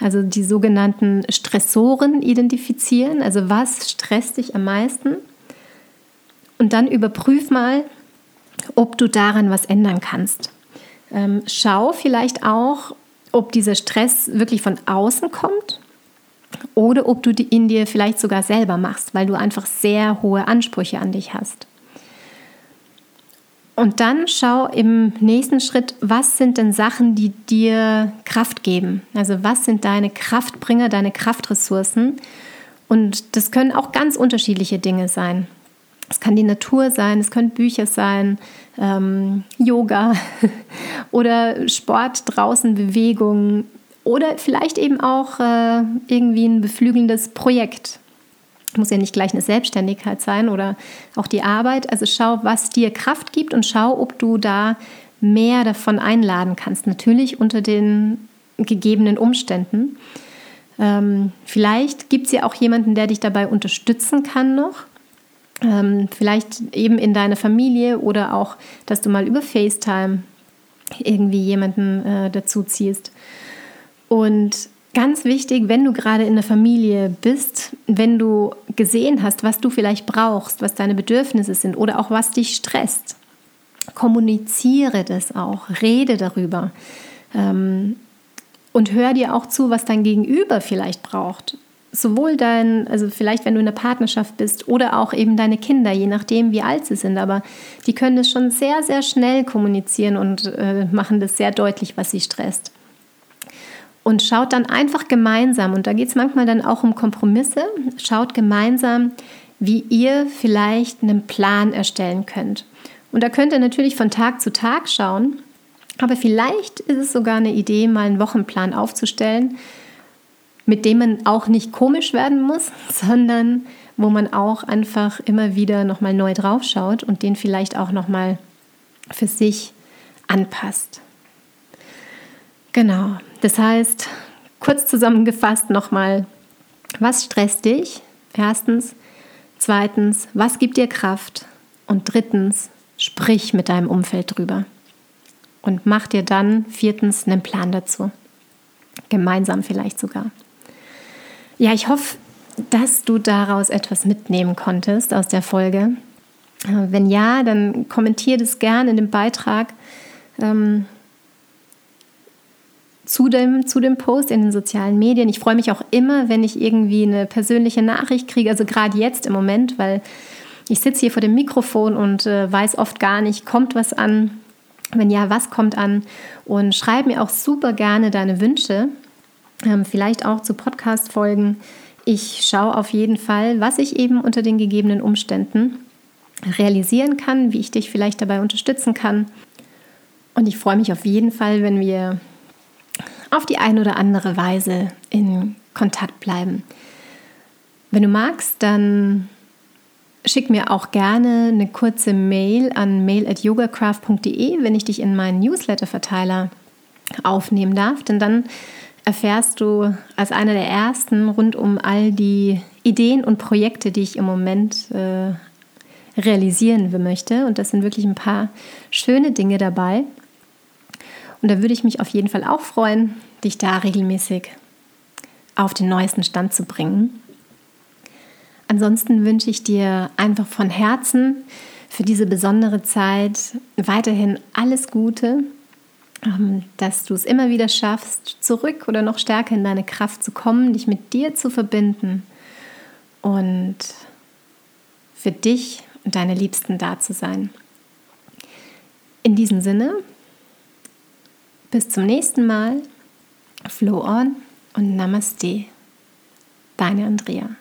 Also 0.00 0.22
die 0.22 0.44
sogenannten 0.44 1.22
Stressoren 1.30 2.22
identifizieren. 2.22 3.22
Also 3.22 3.48
was 3.48 3.90
stresst 3.90 4.36
dich 4.36 4.54
am 4.54 4.64
meisten? 4.64 5.16
Und 6.58 6.72
dann 6.72 6.88
überprüf 6.88 7.50
mal, 7.50 7.84
ob 8.74 8.98
du 8.98 9.08
daran 9.08 9.50
was 9.50 9.64
ändern 9.64 10.00
kannst. 10.00 10.50
Ähm, 11.10 11.42
schau 11.46 11.92
vielleicht 11.92 12.44
auch, 12.44 12.94
ob 13.32 13.52
dieser 13.52 13.74
Stress 13.74 14.30
wirklich 14.32 14.62
von 14.62 14.78
außen 14.86 15.30
kommt 15.30 15.80
oder 16.74 17.08
ob 17.08 17.22
du 17.22 17.30
ihn 17.30 17.68
dir 17.68 17.86
vielleicht 17.86 18.18
sogar 18.20 18.42
selber 18.42 18.76
machst, 18.76 19.14
weil 19.14 19.26
du 19.26 19.34
einfach 19.34 19.66
sehr 19.66 20.22
hohe 20.22 20.46
Ansprüche 20.46 20.98
an 20.98 21.12
dich 21.12 21.34
hast. 21.34 21.66
Und 23.74 24.00
dann 24.00 24.28
schau 24.28 24.66
im 24.66 25.14
nächsten 25.20 25.60
Schritt, 25.60 25.94
was 26.00 26.36
sind 26.36 26.58
denn 26.58 26.72
Sachen, 26.72 27.14
die 27.14 27.30
dir 27.30 28.12
Kraft 28.24 28.62
geben? 28.62 29.02
Also 29.14 29.42
was 29.42 29.64
sind 29.64 29.84
deine 29.84 30.10
Kraftbringer, 30.10 30.88
deine 30.88 31.10
Kraftressourcen? 31.10 32.16
Und 32.88 33.36
das 33.36 33.50
können 33.50 33.72
auch 33.72 33.92
ganz 33.92 34.16
unterschiedliche 34.16 34.78
Dinge 34.78 35.08
sein. 35.08 35.46
Es 36.10 36.20
kann 36.20 36.36
die 36.36 36.42
Natur 36.42 36.90
sein, 36.90 37.20
es 37.20 37.30
können 37.30 37.50
Bücher 37.50 37.86
sein, 37.86 38.38
ähm, 38.78 39.44
Yoga 39.56 40.12
oder 41.10 41.66
Sport 41.70 42.24
draußen, 42.26 42.74
Bewegung 42.74 43.64
oder 44.04 44.36
vielleicht 44.36 44.76
eben 44.76 45.00
auch 45.00 45.40
äh, 45.40 45.84
irgendwie 46.08 46.46
ein 46.46 46.60
beflügelndes 46.60 47.28
Projekt. 47.28 47.98
Muss 48.76 48.90
ja 48.90 48.96
nicht 48.96 49.12
gleich 49.12 49.32
eine 49.32 49.42
Selbstständigkeit 49.42 50.20
sein 50.20 50.48
oder 50.48 50.76
auch 51.16 51.26
die 51.26 51.42
Arbeit. 51.42 51.90
Also 51.90 52.06
schau, 52.06 52.40
was 52.42 52.70
dir 52.70 52.90
Kraft 52.90 53.32
gibt 53.32 53.52
und 53.52 53.66
schau, 53.66 53.98
ob 54.00 54.18
du 54.18 54.38
da 54.38 54.76
mehr 55.20 55.64
davon 55.64 55.98
einladen 55.98 56.56
kannst. 56.56 56.86
Natürlich 56.86 57.40
unter 57.40 57.60
den 57.60 58.28
gegebenen 58.58 59.18
Umständen. 59.18 59.98
Ähm, 60.78 61.32
vielleicht 61.44 62.10
gibt 62.10 62.26
es 62.26 62.32
ja 62.32 62.44
auch 62.44 62.54
jemanden, 62.54 62.94
der 62.94 63.06
dich 63.06 63.20
dabei 63.20 63.46
unterstützen 63.46 64.22
kann 64.22 64.54
noch 64.54 64.86
ähm, 65.62 66.08
vielleicht 66.14 66.74
eben 66.74 66.98
in 66.98 67.14
deiner 67.14 67.36
Familie 67.36 67.98
oder 67.98 68.34
auch, 68.34 68.56
dass 68.86 69.00
du 69.00 69.08
mal 69.08 69.26
über 69.26 69.42
FaceTime 69.42 70.22
irgendwie 70.98 71.40
jemanden 71.40 72.04
äh, 72.04 72.30
dazu 72.30 72.62
ziehst. 72.62 73.12
Und 74.08 74.68
ganz 74.94 75.24
wichtig, 75.24 75.68
wenn 75.68 75.84
du 75.84 75.92
gerade 75.92 76.24
in 76.24 76.34
der 76.34 76.42
Familie 76.42 77.14
bist, 77.20 77.76
wenn 77.86 78.18
du 78.18 78.54
gesehen 78.76 79.22
hast, 79.22 79.42
was 79.42 79.58
du 79.58 79.70
vielleicht 79.70 80.06
brauchst, 80.06 80.62
was 80.62 80.74
deine 80.74 80.94
Bedürfnisse 80.94 81.54
sind 81.54 81.76
oder 81.76 81.98
auch 81.98 82.10
was 82.10 82.30
dich 82.30 82.54
stresst, 82.54 83.16
kommuniziere 83.94 85.04
das 85.04 85.34
auch, 85.34 85.68
rede 85.80 86.16
darüber. 86.16 86.70
Ähm, 87.34 87.96
und 88.72 88.92
hör 88.92 89.12
dir 89.12 89.34
auch 89.34 89.46
zu, 89.46 89.70
was 89.70 89.84
dein 89.84 90.02
Gegenüber 90.02 90.60
vielleicht 90.60 91.02
braucht 91.02 91.58
sowohl 91.92 92.38
dein, 92.38 92.88
also 92.88 93.08
vielleicht 93.10 93.44
wenn 93.44 93.54
du 93.54 93.60
in 93.60 93.68
einer 93.68 93.76
Partnerschaft 93.76 94.38
bist 94.38 94.66
oder 94.66 94.98
auch 94.98 95.12
eben 95.12 95.36
deine 95.36 95.58
Kinder, 95.58 95.92
je 95.92 96.06
nachdem 96.06 96.50
wie 96.50 96.62
alt 96.62 96.86
sie 96.86 96.96
sind, 96.96 97.18
aber 97.18 97.42
die 97.86 97.94
können 97.94 98.16
das 98.16 98.30
schon 98.30 98.50
sehr, 98.50 98.82
sehr 98.82 99.02
schnell 99.02 99.44
kommunizieren 99.44 100.16
und 100.16 100.46
äh, 100.56 100.86
machen 100.90 101.20
das 101.20 101.36
sehr 101.36 101.50
deutlich, 101.50 101.96
was 101.96 102.10
sie 102.10 102.20
stresst. 102.20 102.72
Und 104.04 104.22
schaut 104.22 104.52
dann 104.52 104.66
einfach 104.66 105.06
gemeinsam, 105.06 105.74
und 105.74 105.86
da 105.86 105.92
geht 105.92 106.08
es 106.08 106.14
manchmal 106.14 106.46
dann 106.46 106.64
auch 106.64 106.82
um 106.82 106.94
Kompromisse, 106.94 107.64
schaut 107.98 108.34
gemeinsam, 108.34 109.12
wie 109.60 109.84
ihr 109.90 110.26
vielleicht 110.26 111.02
einen 111.02 111.26
Plan 111.26 111.72
erstellen 111.72 112.26
könnt. 112.26 112.64
Und 113.12 113.22
da 113.22 113.28
könnt 113.28 113.52
ihr 113.52 113.60
natürlich 113.60 113.94
von 113.94 114.10
Tag 114.10 114.40
zu 114.40 114.52
Tag 114.52 114.88
schauen, 114.88 115.38
aber 115.98 116.16
vielleicht 116.16 116.80
ist 116.80 116.98
es 116.98 117.12
sogar 117.12 117.36
eine 117.36 117.52
Idee, 117.52 117.86
mal 117.86 118.06
einen 118.06 118.18
Wochenplan 118.18 118.74
aufzustellen, 118.74 119.56
mit 120.66 120.84
dem 120.84 120.98
man 120.98 121.26
auch 121.26 121.46
nicht 121.46 121.70
komisch 121.70 122.12
werden 122.12 122.42
muss, 122.42 122.72
sondern 122.92 123.66
wo 123.96 124.10
man 124.10 124.32
auch 124.32 124.64
einfach 124.64 125.20
immer 125.20 125.54
wieder 125.54 125.84
nochmal 125.84 126.14
neu 126.14 126.34
drauf 126.34 126.64
schaut 126.64 127.04
und 127.04 127.22
den 127.22 127.36
vielleicht 127.36 127.76
auch 127.76 127.92
nochmal 127.92 128.38
für 129.10 129.26
sich 129.26 129.72
anpasst. 130.26 131.00
Genau, 132.72 133.18
das 133.42 133.58
heißt, 133.58 134.08
kurz 134.60 134.86
zusammengefasst 134.86 135.68
nochmal, 135.68 136.26
was 137.00 137.24
stresst 137.24 137.64
dich? 137.64 138.02
Erstens. 138.34 138.94
Zweitens, 139.58 140.28
was 140.32 140.58
gibt 140.58 140.76
dir 140.76 140.86
Kraft? 140.88 141.46
Und 141.86 142.12
drittens, 142.12 142.70
sprich 142.96 143.52
mit 143.52 143.68
deinem 143.68 143.88
Umfeld 143.88 144.36
drüber. 144.36 144.64
Und 145.60 145.86
mach 145.86 146.06
dir 146.06 146.22
dann 146.22 146.66
viertens 146.66 147.26
einen 147.26 147.42
Plan 147.42 147.70
dazu. 147.70 148.10
Gemeinsam 149.08 149.62
vielleicht 149.62 149.98
sogar. 149.98 150.30
Ja, 151.58 151.72
ich 151.72 151.88
hoffe, 151.88 152.16
dass 152.70 153.02
du 153.02 153.18
daraus 153.18 153.70
etwas 153.70 154.04
mitnehmen 154.04 154.56
konntest 154.56 155.14
aus 155.14 155.28
der 155.28 155.42
Folge. 155.42 155.96
Äh, 156.64 156.90
wenn 156.90 157.06
ja, 157.06 157.42
dann 157.42 157.88
kommentiere 157.88 158.38
das 158.38 158.58
gerne 158.58 158.90
in 158.90 158.96
dem 158.96 159.10
Beitrag 159.10 159.72
ähm, 160.40 160.86
zu, 163.04 163.28
dem, 163.28 163.66
zu 163.66 163.80
dem 163.80 163.96
Post 163.96 164.30
in 164.30 164.42
den 164.42 164.52
sozialen 164.52 164.98
Medien. 164.98 165.28
Ich 165.28 165.40
freue 165.40 165.56
mich 165.56 165.70
auch 165.70 165.82
immer, 165.90 166.28
wenn 166.28 166.44
ich 166.44 166.60
irgendwie 166.60 167.02
eine 167.02 167.26
persönliche 167.26 167.82
Nachricht 167.82 168.28
kriege, 168.28 168.50
also 168.50 168.64
gerade 168.64 168.98
jetzt 168.98 169.26
im 169.26 169.32
Moment, 169.32 169.78
weil 169.78 170.00
ich 170.68 170.80
sitze 170.80 171.00
hier 171.00 171.10
vor 171.10 171.20
dem 171.20 171.34
Mikrofon 171.34 171.96
und 171.96 172.26
äh, 172.26 172.50
weiß 172.50 172.78
oft 172.78 173.00
gar 173.00 173.20
nicht, 173.20 173.44
kommt 173.44 173.74
was 173.74 173.92
an. 173.92 174.30
Wenn 174.94 175.10
ja, 175.10 175.30
was 175.30 175.50
kommt 175.50 175.76
an? 175.76 176.04
Und 176.44 176.74
schreib 176.74 177.06
mir 177.06 177.22
auch 177.22 177.30
super 177.30 177.72
gerne 177.72 178.10
deine 178.10 178.40
Wünsche 178.40 178.88
ähm, 179.64 179.84
vielleicht 179.84 180.24
auch 180.24 180.40
zu 180.40 180.54
Podcast-Folgen. 180.54 181.56
Ich 182.04 182.44
schaue 182.44 182.76
auf 182.76 182.90
jeden 182.90 183.16
Fall, 183.16 183.60
was 183.60 183.78
ich 183.78 183.98
eben 183.98 184.20
unter 184.20 184.42
den 184.42 184.58
gegebenen 184.58 185.00
Umständen 185.00 185.78
realisieren 186.58 187.16
kann, 187.16 187.52
wie 187.52 187.60
ich 187.60 187.70
dich 187.70 187.90
vielleicht 187.90 188.20
dabei 188.20 188.40
unterstützen 188.40 188.94
kann. 188.94 189.26
Und 190.34 190.48
ich 190.48 190.56
freue 190.56 190.76
mich 190.76 190.92
auf 190.92 191.04
jeden 191.06 191.30
Fall, 191.30 191.62
wenn 191.62 191.78
wir 191.78 192.20
auf 193.32 193.46
die 193.46 193.58
eine 193.58 193.80
oder 193.80 193.96
andere 193.96 194.36
Weise 194.36 194.88
in 195.10 195.56
Kontakt 195.74 196.20
bleiben. 196.20 196.62
Wenn 197.90 198.02
du 198.02 198.08
magst, 198.08 198.62
dann 198.62 199.28
schick 200.24 200.50
mir 200.50 200.70
auch 200.70 200.90
gerne 200.90 201.48
eine 201.52 201.66
kurze 201.66 202.12
Mail 202.12 202.72
an 202.74 203.04
mail@yogacraft.de, 203.04 204.62
wenn 204.62 204.74
ich 204.74 204.84
dich 204.84 205.00
in 205.00 205.16
meinen 205.16 205.40
Newsletter-Verteiler 205.40 206.50
aufnehmen 207.22 207.74
darf, 207.74 208.02
denn 208.02 208.18
dann 208.18 208.44
erfährst 209.04 209.60
du 209.60 209.94
als 210.16 210.30
einer 210.30 210.52
der 210.52 210.66
ersten 210.66 211.28
rund 211.28 211.56
um 211.56 211.78
all 211.78 212.12
die 212.12 212.60
Ideen 212.82 213.24
und 213.24 213.38
Projekte, 213.38 213.90
die 213.90 214.02
ich 214.02 214.16
im 214.16 214.24
Moment 214.24 214.90
äh, 214.92 215.32
realisieren 216.20 216.92
möchte. 217.02 217.46
Und 217.46 217.58
das 217.58 217.70
sind 217.70 217.82
wirklich 217.82 218.04
ein 218.04 218.14
paar 218.14 218.48
schöne 218.90 219.32
Dinge 219.32 219.58
dabei. 219.58 220.04
Und 221.42 221.50
da 221.50 221.60
würde 221.60 221.74
ich 221.74 221.84
mich 221.84 222.00
auf 222.00 222.08
jeden 222.08 222.28
Fall 222.28 222.44
auch 222.44 222.60
freuen, 222.60 223.16
dich 223.42 223.58
da 223.58 223.78
regelmäßig 223.78 224.50
auf 225.56 225.74
den 225.74 225.88
neuesten 225.88 226.22
Stand 226.22 226.54
zu 226.54 226.64
bringen. 226.64 227.20
Ansonsten 228.68 229.24
wünsche 229.24 229.50
ich 229.50 229.64
dir 229.64 230.10
einfach 230.16 230.46
von 230.46 230.70
Herzen 230.70 231.42
für 231.90 232.04
diese 232.04 232.24
besondere 232.24 232.82
Zeit 232.82 233.58
weiterhin 233.76 234.38
alles 234.54 234.86
Gute, 234.86 235.44
ähm, 236.24 236.64
dass 236.78 237.04
du 237.04 237.12
es 237.12 237.24
immer 237.24 237.50
wieder 237.50 237.68
schaffst, 237.68 238.38
zurück 238.40 238.86
oder 238.88 239.02
noch 239.02 239.18
stärker 239.18 239.54
in 239.54 239.64
deine 239.64 239.84
Kraft 239.84 240.24
zu 240.24 240.30
kommen, 240.30 240.72
dich 240.72 240.86
mit 240.86 241.12
dir 241.12 241.34
zu 241.34 241.50
verbinden 241.50 242.22
und 243.20 243.76
für 245.14 245.32
dich 245.32 245.82
und 246.04 246.14
deine 246.14 246.34
Liebsten 246.34 246.78
da 246.78 246.98
zu 246.98 247.12
sein. 247.12 247.50
In 249.22 249.36
diesem 249.36 249.60
Sinne, 249.60 249.96
bis 251.72 251.88
zum 251.88 252.04
nächsten 252.04 252.46
Mal, 252.46 252.82
Flow 253.68 254.04
on 254.04 254.36
und 254.74 254.94
Namaste. 254.94 255.64
Deine 256.76 257.06
Andrea. 257.06 257.56